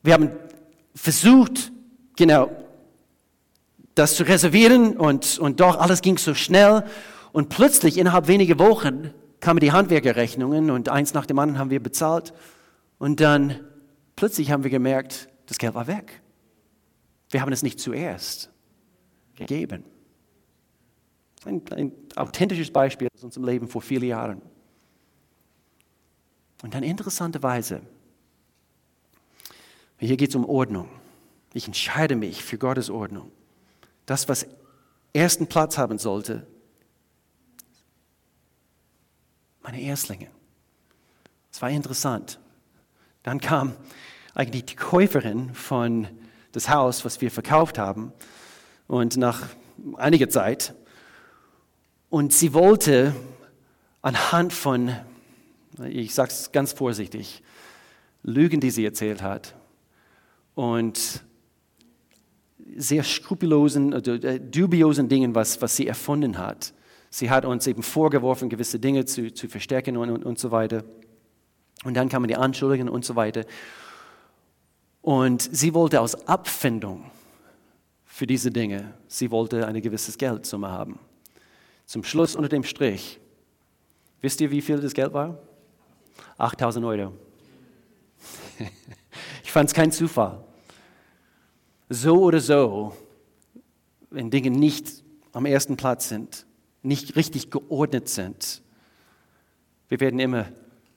[0.03, 0.31] wir haben
[0.95, 1.71] versucht,
[2.17, 2.51] genau,
[3.99, 6.85] das zu reservieren und, und doch alles ging so schnell.
[7.33, 11.83] Und plötzlich, innerhalb weniger Wochen, kamen die Handwerkerrechnungen und eins nach dem anderen haben wir
[11.83, 12.33] bezahlt.
[12.99, 13.61] Und dann
[14.17, 16.23] plötzlich haben wir gemerkt, das Geld war weg.
[17.31, 18.51] Wir haben es nicht zuerst
[19.35, 19.85] gegeben.
[21.45, 24.43] Ein, ein authentisches Beispiel aus unserem Leben vor vielen Jahren.
[26.63, 27.83] Und dann interessanterweise,
[29.99, 30.89] hier geht es um Ordnung.
[31.53, 33.31] Ich entscheide mich für Gottes Ordnung
[34.09, 34.47] das, was
[35.13, 36.47] ersten Platz haben sollte,
[39.61, 40.29] meine Erstlinge.
[41.53, 42.41] Es war interessant.
[43.23, 43.77] Dann kam
[44.35, 46.09] eigentlich die Käuferin von
[46.53, 48.13] das Haus, was wir verkauft haben,
[48.87, 49.49] und nach
[49.97, 50.75] einiger Zeit,
[52.09, 53.15] und sie wollte
[54.01, 54.97] anhand von,
[55.85, 57.43] ich sage es ganz vorsichtig,
[58.23, 59.55] Lügen, die sie erzählt hat,
[60.55, 61.23] und
[62.79, 66.73] sehr skrupellosen, äh, dubiosen Dingen, was, was sie erfunden hat.
[67.11, 70.85] Sie hat uns eben vorgeworfen, gewisse Dinge zu, zu verstecken und, und, und so weiter.
[71.85, 73.45] Und dann kamen die Anschuldigungen und so weiter.
[75.01, 77.11] Und sie wollte aus Abfindung
[78.05, 80.99] für diese Dinge, sie wollte eine gewisse Geldsumme haben.
[81.87, 83.21] Zum Schluss unter dem Strich,
[84.21, 85.39] wisst ihr, wie viel das Geld war?
[86.37, 87.13] 8000 Euro.
[89.45, 90.45] ich fand es kein Zufall.
[91.89, 92.95] So oder so,
[94.11, 96.47] wenn Dinge nicht am ersten Platz sind,
[96.83, 98.63] nicht richtig geordnet sind,
[99.89, 100.47] wir werden immer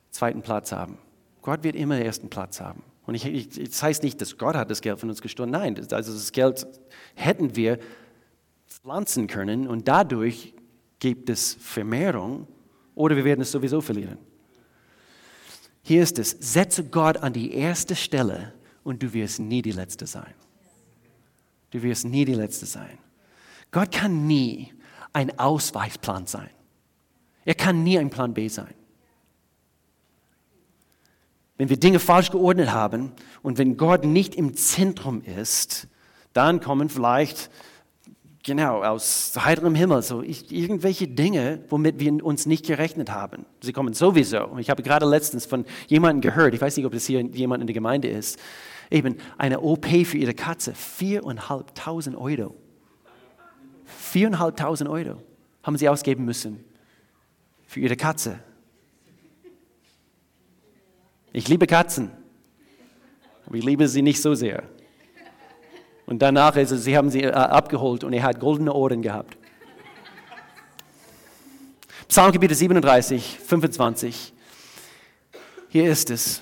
[0.09, 0.97] zweiten Platz haben.
[1.41, 2.83] Gott wird immer ersten Platz haben.
[3.05, 5.49] Und ich, ich, das heißt nicht, dass Gott hat das Geld von uns gestohlen.
[5.49, 6.67] Nein, also das Geld
[7.15, 7.79] hätten wir
[8.67, 10.53] pflanzen können und dadurch
[10.99, 12.47] gibt es Vermehrung
[12.95, 14.17] oder wir werden es sowieso verlieren.
[15.83, 20.05] Hier ist es, setze Gott an die erste Stelle und du wirst nie die Letzte
[20.05, 20.33] sein.
[21.71, 22.97] Du wirst nie die Letzte sein.
[23.71, 24.73] Gott kann nie
[25.13, 26.49] ein Ausweichplan sein.
[27.45, 28.73] Er kann nie ein Plan B sein.
[31.57, 35.87] Wenn wir Dinge falsch geordnet haben und wenn Gott nicht im Zentrum ist,
[36.33, 37.49] dann kommen vielleicht
[38.43, 43.45] genau aus heiterem Himmel so irgendwelche Dinge, womit wir uns nicht gerechnet haben.
[43.61, 44.57] Sie kommen sowieso.
[44.57, 47.67] Ich habe gerade letztens von jemandem gehört, ich weiß nicht, ob das hier jemand in
[47.67, 48.39] der Gemeinde ist,
[48.91, 52.55] eben eine OP für ihre Katze, 4.500 Euro.
[54.13, 55.21] 4.500 Euro
[55.63, 56.63] haben sie ausgeben müssen
[57.65, 58.39] für ihre Katze.
[61.33, 62.11] Ich liebe Katzen,
[63.45, 64.63] aber ich liebe sie nicht so sehr.
[66.05, 69.37] Und danach, also, sie haben sie äh, abgeholt und er hat goldene Ohren gehabt.
[72.09, 74.33] Psalmkapitel 37, 25.
[75.69, 76.41] Hier ist es.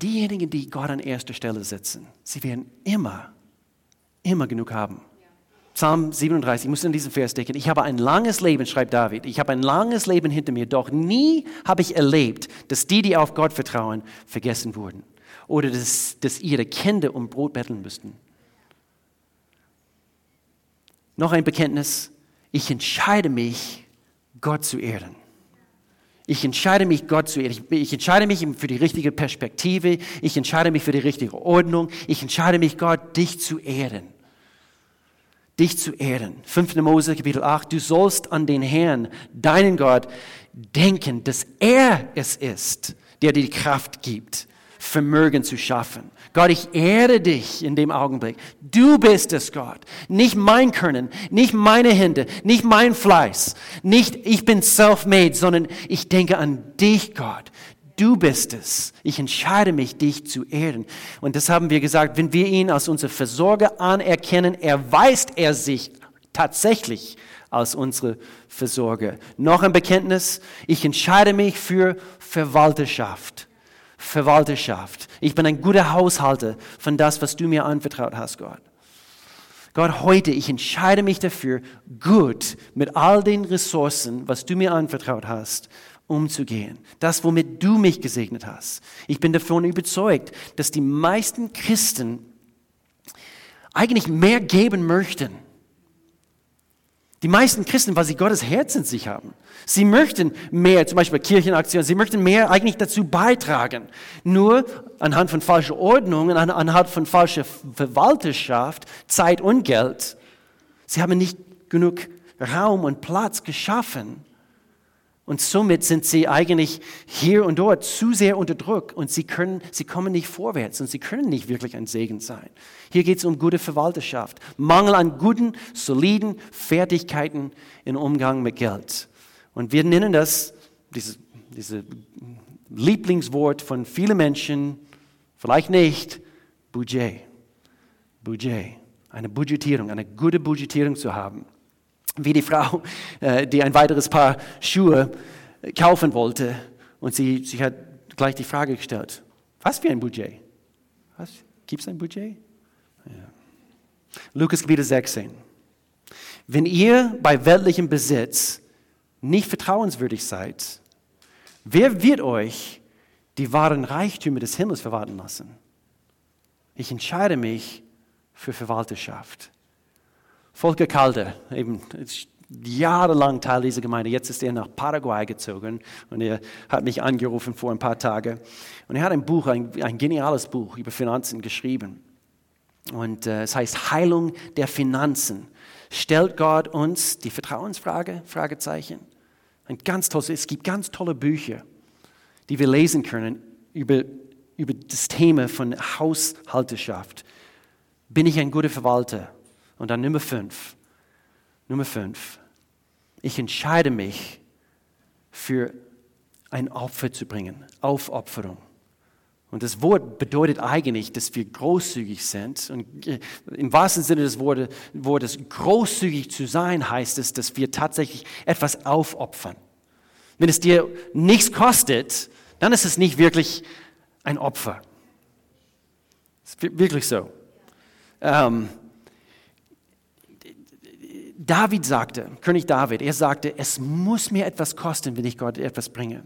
[0.00, 3.32] Diejenigen, die Gott an erster Stelle setzen, sie werden immer,
[4.22, 5.00] immer genug haben.
[5.74, 7.56] Psalm 37, ich muss an diesen Vers denken.
[7.56, 10.90] Ich habe ein langes Leben, schreibt David, ich habe ein langes Leben hinter mir, doch
[10.90, 15.04] nie habe ich erlebt, dass die, die auf Gott vertrauen, vergessen wurden
[15.46, 18.14] oder dass, dass ihre Kinder um Brot betteln müssten.
[21.16, 22.12] Noch ein Bekenntnis,
[22.52, 23.84] ich entscheide mich,
[24.40, 25.16] Gott zu ehren.
[26.30, 27.50] Ich entscheide mich, Gott zu ehren.
[27.50, 29.98] Ich, ich, entscheide mich für die richtige Perspektive.
[30.22, 31.88] Ich entscheide mich für die richtige Ordnung.
[32.06, 34.04] Ich entscheide mich, Gott, dich zu ehren
[35.58, 36.36] dich zu ehren.
[36.44, 36.76] 5.
[36.76, 40.08] Mose Kapitel 8, du sollst an den Herrn, deinen Gott,
[40.54, 44.48] denken, dass er es ist, der dir die Kraft gibt,
[44.82, 46.10] Vermögen zu schaffen.
[46.32, 48.38] Gott, ich ehre dich in dem Augenblick.
[48.62, 49.80] Du bist es, Gott.
[50.08, 56.08] Nicht mein Können, nicht meine Hände, nicht mein Fleiß, nicht ich bin self-made, sondern ich
[56.08, 57.52] denke an dich, Gott.
[57.96, 58.94] Du bist es.
[59.02, 60.86] Ich entscheide mich, dich zu ehren.
[61.20, 65.92] Und das haben wir gesagt, wenn wir ihn als unser Versorger anerkennen, erweist er sich
[66.32, 67.18] tatsächlich
[67.50, 68.16] als unsere
[68.48, 69.18] Versorger.
[69.36, 70.40] Noch ein Bekenntnis.
[70.66, 73.46] Ich entscheide mich für Verwalterschaft.
[74.00, 75.08] Verwalterschaft.
[75.20, 78.62] Ich bin ein guter Haushalter von das, was du mir anvertraut hast, Gott.
[79.74, 81.60] Gott, heute, ich entscheide mich dafür,
[82.00, 85.68] gut mit all den Ressourcen, was du mir anvertraut hast,
[86.06, 86.78] umzugehen.
[86.98, 88.82] Das, womit du mich gesegnet hast.
[89.06, 92.20] Ich bin davon überzeugt, dass die meisten Christen
[93.74, 95.30] eigentlich mehr geben möchten.
[97.22, 99.34] Die meisten Christen, weil sie Gottes Herz in sich haben.
[99.66, 103.88] Sie möchten mehr, zum Beispiel Kirchenaktionen, sie möchten mehr eigentlich dazu beitragen.
[104.24, 104.64] Nur
[104.98, 110.16] anhand von falscher Ordnung, anhand von falscher Verwalterschaft, Zeit und Geld.
[110.86, 111.36] Sie haben nicht
[111.68, 112.08] genug
[112.40, 114.24] Raum und Platz geschaffen,
[115.30, 119.62] und somit sind sie eigentlich hier und dort zu sehr unter Druck und sie, können,
[119.70, 122.50] sie kommen nicht vorwärts und sie können nicht wirklich ein Segen sein.
[122.90, 127.52] Hier geht es um gute Verwalterschaft, Mangel an guten, soliden Fertigkeiten
[127.84, 129.08] im Umgang mit Geld.
[129.54, 130.52] Und wir nennen das,
[130.92, 131.20] dieses,
[131.56, 131.84] dieses
[132.68, 134.80] Lieblingswort von vielen Menschen,
[135.36, 136.20] vielleicht nicht,
[136.72, 137.20] Budget.
[138.24, 138.72] Budget.
[139.10, 141.44] Eine Budgetierung, eine gute Budgetierung zu haben
[142.24, 142.82] wie die Frau,
[143.20, 145.10] äh, die ein weiteres Paar Schuhe
[145.76, 146.54] kaufen wollte.
[147.00, 147.74] Und sie, sie hat
[148.16, 149.22] gleich die Frage gestellt,
[149.62, 150.40] was für ein Budget?
[151.66, 152.36] Gibt es ein Budget?
[153.06, 153.12] Ja.
[154.34, 155.30] Lukas Kapitel 16.
[156.46, 158.60] Wenn ihr bei weltlichem Besitz
[159.20, 160.80] nicht vertrauenswürdig seid,
[161.64, 162.80] wer wird euch
[163.38, 165.56] die wahren Reichtümer des Himmels verwalten lassen?
[166.74, 167.82] Ich entscheide mich
[168.34, 169.52] für Verwalterschaft.
[170.60, 171.80] Volker Calder, eben
[172.62, 174.10] jahrelang Teil dieser Gemeinde.
[174.10, 175.80] Jetzt ist er nach Paraguay gezogen
[176.10, 176.38] und er
[176.68, 178.38] hat mich angerufen vor ein paar Tagen.
[178.86, 182.04] Und er hat ein Buch, ein, ein geniales Buch über Finanzen geschrieben.
[182.92, 185.48] Und äh, es heißt Heilung der Finanzen.
[185.88, 188.20] Stellt Gott uns die Vertrauensfrage?
[188.26, 189.00] Fragezeichen.
[189.64, 191.64] Ein ganz tolles, es gibt ganz tolle Bücher,
[192.50, 193.42] die wir lesen können
[193.72, 194.02] über,
[194.58, 197.24] über das Thema von Haushalterschaft.
[198.10, 199.32] Bin ich ein guter Verwalter?
[199.80, 200.76] Und dann Nummer fünf.
[201.66, 202.38] Nummer fünf.
[203.22, 204.38] Ich entscheide mich
[205.30, 205.72] für
[206.50, 208.58] ein Opfer zu bringen, Aufopferung.
[209.50, 212.68] Und das Wort bedeutet eigentlich, dass wir großzügig sind.
[212.68, 213.20] Und äh,
[213.56, 219.56] im wahrsten Sinne des Wortes, großzügig zu sein, heißt es, dass wir tatsächlich etwas aufopfern.
[220.36, 222.28] Wenn es dir nichts kostet,
[222.58, 223.62] dann ist es nicht wirklich
[224.24, 224.82] ein Opfer.
[226.44, 227.30] Das ist wirklich so.
[228.20, 228.68] Ähm,
[231.42, 235.88] David sagte, König David, er sagte, es muss mir etwas kosten, wenn ich Gott etwas
[235.88, 236.22] bringe.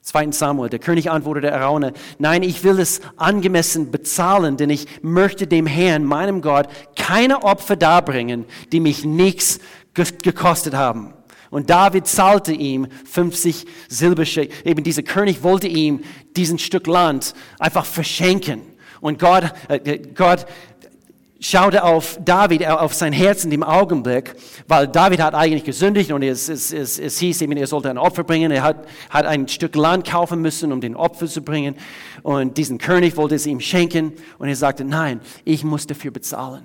[0.00, 0.32] 2.
[0.32, 5.66] Samuel, der König antwortete Araune, nein, ich will es angemessen bezahlen, denn ich möchte dem
[5.66, 9.60] Herrn, meinem Gott, keine Opfer darbringen, die mich nichts
[9.92, 11.12] gekostet haben.
[11.50, 14.56] Und David zahlte ihm 50 Silberschäkel.
[14.64, 16.00] Eben dieser König wollte ihm
[16.36, 18.62] diesen Stück Land einfach verschenken.
[19.02, 20.46] Und Gott, äh, Gott
[21.40, 24.34] schaute auf David, auf sein Herz in dem Augenblick,
[24.66, 27.98] weil David hat eigentlich gesündigt und es, es, es, es hieß ihm, er sollte ein
[27.98, 28.50] Opfer bringen.
[28.50, 31.76] Er hat, hat ein Stück Land kaufen müssen, um den Opfer zu bringen.
[32.22, 34.12] Und diesen König wollte es ihm schenken.
[34.38, 36.64] Und er sagte, nein, ich muss dafür bezahlen.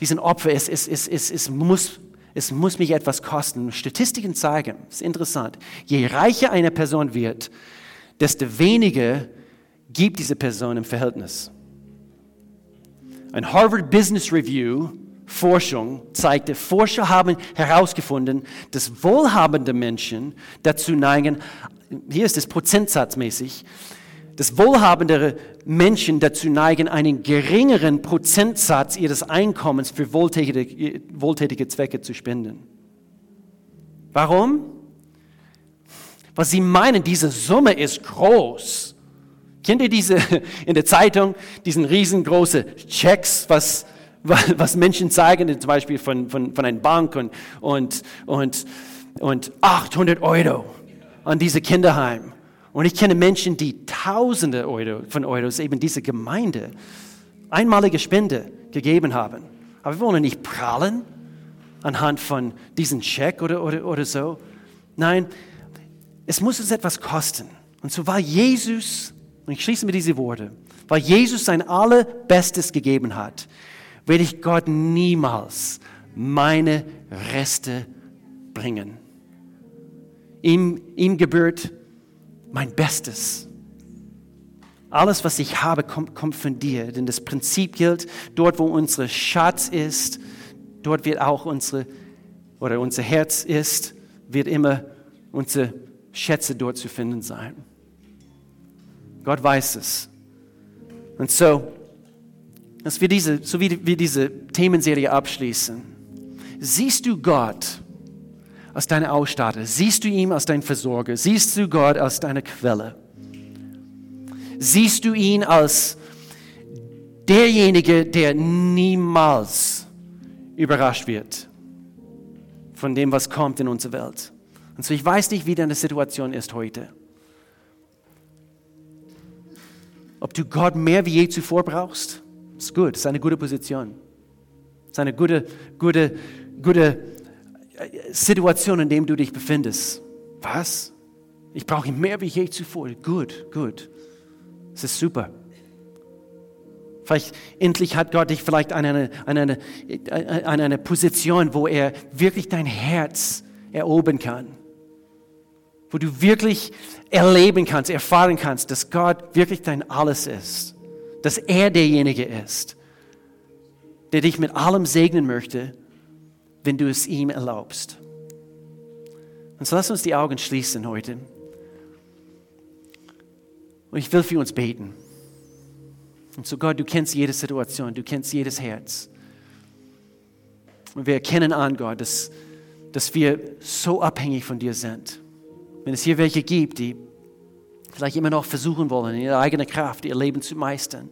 [0.00, 2.00] Diesen Opfer, es, es, es, es, es, muss,
[2.34, 3.72] es muss mich etwas kosten.
[3.72, 7.50] Statistiken zeigen, es ist interessant, je reicher eine Person wird,
[8.20, 9.26] desto weniger
[9.90, 11.50] gibt diese Person im Verhältnis.
[13.36, 14.92] Ein Harvard Business Review
[15.26, 21.42] Forschung zeigte, Forscher haben herausgefunden, dass wohlhabende Menschen dazu neigen,
[22.10, 23.66] hier ist es prozentsatzmäßig,
[24.36, 32.14] dass wohlhabendere Menschen dazu neigen, einen geringeren Prozentsatz ihres Einkommens für wohltätige, wohltätige Zwecke zu
[32.14, 32.62] spenden.
[34.14, 34.64] Warum?
[36.34, 38.95] Weil sie meinen, diese Summe ist groß.
[39.66, 40.16] Kennt ihr diese
[40.66, 43.84] in der Zeitung, diesen riesengroßen Checks, was,
[44.22, 48.64] was Menschen zeigen, zum Beispiel von, von, von einer Bank und, und, und,
[49.18, 50.64] und 800 Euro
[51.24, 52.32] an diese Kinderheim.
[52.72, 56.70] Und ich kenne Menschen, die Tausende Euro von Euros eben diese Gemeinde
[57.50, 59.42] einmalige Spende gegeben haben.
[59.82, 61.02] Aber wir wollen nicht prahlen
[61.82, 64.38] anhand von diesem Check oder, oder, oder so.
[64.94, 65.26] Nein,
[66.26, 67.48] es muss uns etwas kosten.
[67.82, 69.12] Und so war Jesus
[69.46, 70.50] und ich schließe mit diesen Worten.
[70.88, 73.48] Weil Jesus sein allerbestes gegeben hat,
[74.04, 75.80] werde ich Gott niemals
[76.14, 76.84] meine
[77.32, 77.86] Reste
[78.54, 78.98] bringen.
[80.42, 81.72] Ihm, ihm gebührt
[82.52, 83.48] mein Bestes.
[84.90, 86.92] Alles, was ich habe, kommt, kommt von dir.
[86.92, 90.20] Denn das Prinzip gilt, dort, wo unser Schatz ist,
[90.82, 91.86] dort wird auch unsere,
[92.60, 93.94] oder unser Herz ist,
[94.28, 94.84] wird immer
[95.32, 95.74] unsere
[96.12, 97.65] Schätze dort zu finden sein.
[99.26, 100.08] Gott weiß es.
[101.18, 101.72] Und so,
[102.84, 105.82] dass wir diese, so wie wir diese Themenserie abschließen,
[106.60, 107.82] siehst du Gott
[108.72, 112.94] als deine Ausstatter, siehst du ihn als dein Versorger, siehst du Gott als deine Quelle,
[114.60, 115.98] siehst du ihn als
[117.28, 119.88] derjenige, der niemals
[120.54, 121.48] überrascht wird
[122.74, 124.32] von dem, was kommt in unsere Welt.
[124.76, 126.90] Und so, ich weiß nicht, wie deine Situation ist heute.
[130.26, 132.24] Ob du Gott mehr wie je zuvor brauchst,
[132.58, 133.94] ist gut, ist eine gute Position.
[134.90, 135.46] Ist eine gute,
[135.78, 136.16] gute,
[136.60, 136.98] gute
[137.76, 140.02] äh, Situation, in der du dich befindest.
[140.42, 140.92] Was?
[141.54, 142.90] Ich brauche ihn mehr wie je zuvor.
[143.04, 143.88] Gut, gut.
[144.74, 145.30] Es ist super.
[147.04, 149.58] Vielleicht endlich hat Gott dich vielleicht an eine, an, eine,
[150.10, 154.48] an eine Position, wo er wirklich dein Herz erobern kann
[155.96, 156.72] wo du wirklich
[157.08, 160.74] erleben kannst, erfahren kannst, dass Gott wirklich dein Alles ist,
[161.22, 162.76] dass er derjenige ist,
[164.12, 165.72] der dich mit allem segnen möchte,
[166.64, 167.96] wenn du es ihm erlaubst.
[169.58, 171.16] Und so lass uns die Augen schließen heute.
[173.90, 174.92] Und ich will für uns beten.
[176.36, 179.08] Und so Gott, du kennst jede Situation, du kennst jedes Herz.
[180.94, 182.30] Und wir erkennen an, Gott, dass,
[182.92, 185.22] dass wir so abhängig von dir sind.
[185.86, 186.96] Wenn es hier welche gibt, die
[187.92, 191.08] vielleicht immer noch versuchen wollen, in ihrer eigenen Kraft ihr Leben zu meistern.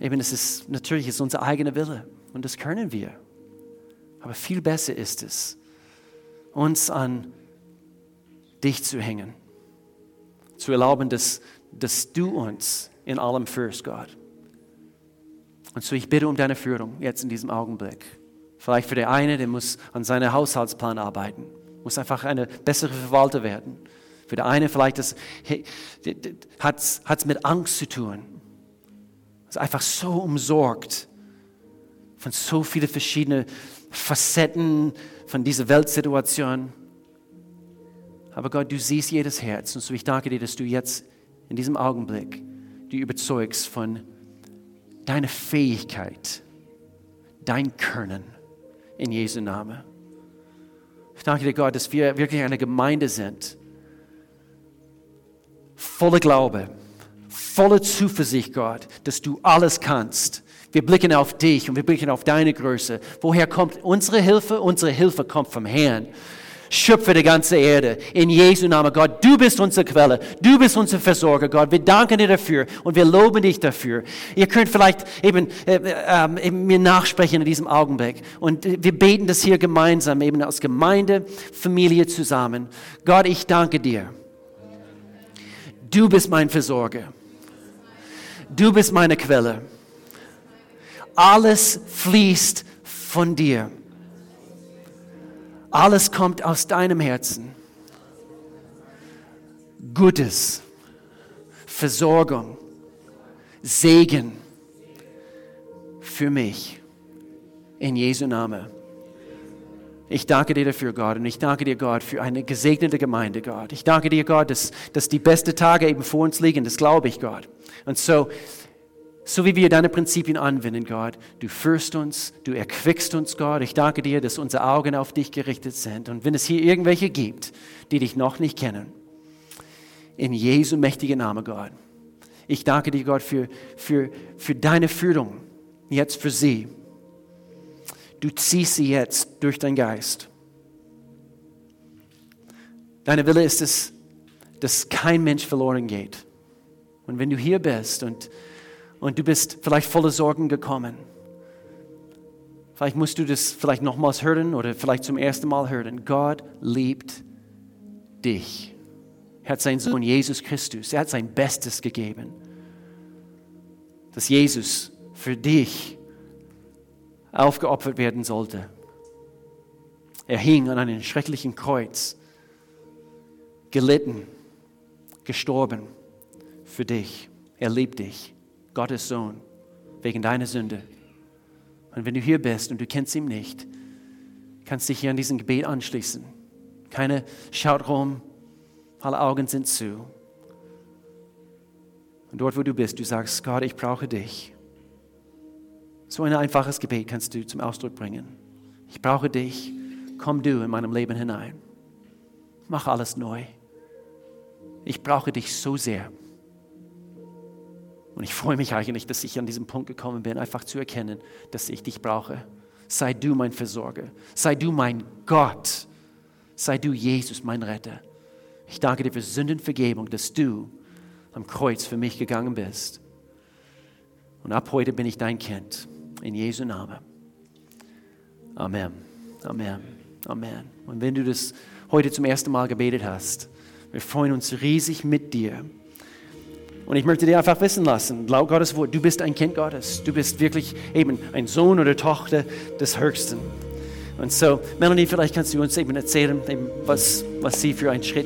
[0.00, 3.10] Eben, es ist natürlich ist unser eigener Wille und das können wir.
[4.20, 5.58] Aber viel besser ist es,
[6.52, 7.32] uns an
[8.62, 9.34] dich zu hängen,
[10.56, 11.40] zu erlauben, dass,
[11.72, 14.16] dass du uns in allem führst, Gott.
[15.74, 18.04] Und so ich bitte um deine Führung jetzt in diesem Augenblick.
[18.58, 21.46] Vielleicht für der eine, der muss an seinem Haushaltsplan arbeiten
[21.84, 23.78] muss einfach eine bessere Verwalter werden.
[24.26, 28.22] Für der eine vielleicht hat es mit Angst zu tun.
[29.48, 31.08] Ist einfach so umsorgt
[32.18, 33.46] von so vielen verschiedenen
[33.90, 34.92] Facetten
[35.26, 36.72] von dieser Weltsituation.
[38.34, 39.74] Aber Gott, du siehst jedes Herz.
[39.74, 41.04] Und so ich danke dir, dass du jetzt
[41.48, 42.42] in diesem Augenblick,
[42.90, 44.02] die überzeugst von
[45.06, 46.42] deiner Fähigkeit,
[47.44, 48.24] dein Können
[48.98, 49.87] in Jesu Namen.
[51.18, 53.58] Ich danke dir, Gott, dass wir wirklich eine Gemeinde sind,
[55.74, 56.70] voller Glaube,
[57.28, 60.44] voller Zuversicht, Gott, dass du alles kannst.
[60.70, 63.00] Wir blicken auf dich und wir blicken auf deine Größe.
[63.20, 64.60] Woher kommt unsere Hilfe?
[64.60, 66.06] Unsere Hilfe kommt vom Herrn.
[66.70, 67.98] Schöpfer der ganzen Erde.
[68.12, 70.20] In Jesu Namen, Gott, du bist unsere Quelle.
[70.40, 71.70] Du bist unser Versorger, Gott.
[71.70, 74.02] Wir danken dir dafür und wir loben dich dafür.
[74.34, 78.16] Ihr könnt vielleicht eben, äh, äh, eben mir nachsprechen in diesem Augenblick.
[78.40, 82.68] Und wir beten das hier gemeinsam, eben als Gemeinde, Familie zusammen.
[83.04, 84.10] Gott, ich danke dir.
[85.90, 87.12] Du bist mein Versorger.
[88.54, 89.62] Du bist meine Quelle.
[91.14, 93.70] Alles fließt von dir.
[95.70, 97.54] Alles kommt aus deinem Herzen.
[99.94, 100.62] Gutes,
[101.66, 102.56] Versorgung,
[103.62, 104.32] Segen
[106.00, 106.80] für mich.
[107.78, 108.66] In Jesu Namen.
[110.08, 113.72] Ich danke dir dafür, Gott, und ich danke dir, Gott, für eine gesegnete Gemeinde, Gott.
[113.72, 117.08] Ich danke dir, Gott, dass, dass die besten Tage eben vor uns liegen, das glaube
[117.08, 117.48] ich, Gott.
[117.84, 118.28] Und so,
[119.28, 123.60] so wie wir deine Prinzipien anwenden, Gott, du führst uns, du erquickst uns, Gott.
[123.60, 126.08] Ich danke dir, dass unsere Augen auf dich gerichtet sind.
[126.08, 127.52] Und wenn es hier irgendwelche gibt,
[127.90, 128.90] die dich noch nicht kennen,
[130.16, 131.72] in Jesu mächtigen Namen, Gott.
[132.46, 134.08] Ich danke dir, Gott, für, für,
[134.38, 135.42] für deine Führung,
[135.90, 136.66] jetzt für sie.
[138.20, 140.30] Du ziehst sie jetzt durch deinen Geist.
[143.04, 143.92] Deine Wille ist es,
[144.60, 146.24] dass kein Mensch verloren geht.
[147.06, 148.30] Und wenn du hier bist und
[149.00, 150.94] und du bist vielleicht voller Sorgen gekommen.
[152.74, 156.04] Vielleicht musst du das vielleicht nochmals hören oder vielleicht zum ersten Mal hören.
[156.04, 157.24] Gott liebt
[158.24, 158.74] dich.
[159.42, 162.32] Er hat seinen Sohn Jesus Christus, er hat sein Bestes gegeben,
[164.12, 165.98] dass Jesus für dich
[167.32, 168.68] aufgeopfert werden sollte.
[170.26, 172.16] Er hing an einem schrecklichen Kreuz,
[173.70, 174.26] gelitten,
[175.24, 175.88] gestorben
[176.64, 177.30] für dich.
[177.58, 178.34] Er liebt dich.
[178.74, 179.40] Gottes Sohn,
[180.02, 180.82] wegen deiner Sünde.
[181.94, 183.66] Und wenn du hier bist und du kennst ihn nicht,
[184.64, 186.24] kannst du dich hier an diesem Gebet anschließen.
[186.90, 188.20] Keine schaut rum,
[189.00, 190.06] alle Augen sind zu.
[192.30, 194.54] Und dort, wo du bist, du sagst, Gott, ich brauche dich.
[196.08, 198.36] So ein einfaches Gebet kannst du zum Ausdruck bringen.
[198.88, 199.72] Ich brauche dich.
[200.18, 201.54] Komm du in meinem Leben hinein.
[202.68, 203.44] Mach alles neu.
[204.84, 206.10] Ich brauche dich so sehr.
[208.18, 211.20] Und ich freue mich eigentlich, dass ich an diesem Punkt gekommen bin, einfach zu erkennen,
[211.52, 212.44] dass ich dich brauche.
[212.88, 214.10] Sei du mein Versorger.
[214.34, 215.86] Sei du mein Gott.
[216.56, 218.00] Sei du Jesus, mein Retter.
[218.66, 220.68] Ich danke dir für Sündenvergebung, dass du
[221.32, 223.00] am Kreuz für mich gegangen bist.
[224.42, 225.86] Und ab heute bin ich dein Kind.
[226.20, 226.98] In Jesu Namen.
[228.56, 228.94] Amen.
[229.44, 229.80] Amen.
[230.26, 230.64] Amen.
[230.86, 231.54] Und wenn du das
[231.92, 233.48] heute zum ersten Mal gebetet hast,
[233.92, 235.64] wir freuen uns riesig mit dir.
[236.88, 240.02] Und ich möchte dir einfach wissen lassen, laut Gottes Wort, du bist ein Kind Gottes.
[240.02, 242.46] Du bist wirklich eben ein Sohn oder Tochter
[242.80, 243.36] des Höchsten.
[244.16, 246.40] Und so, Melanie, vielleicht kannst du uns eben erzählen,
[246.86, 248.16] was, was sie für einen Schritt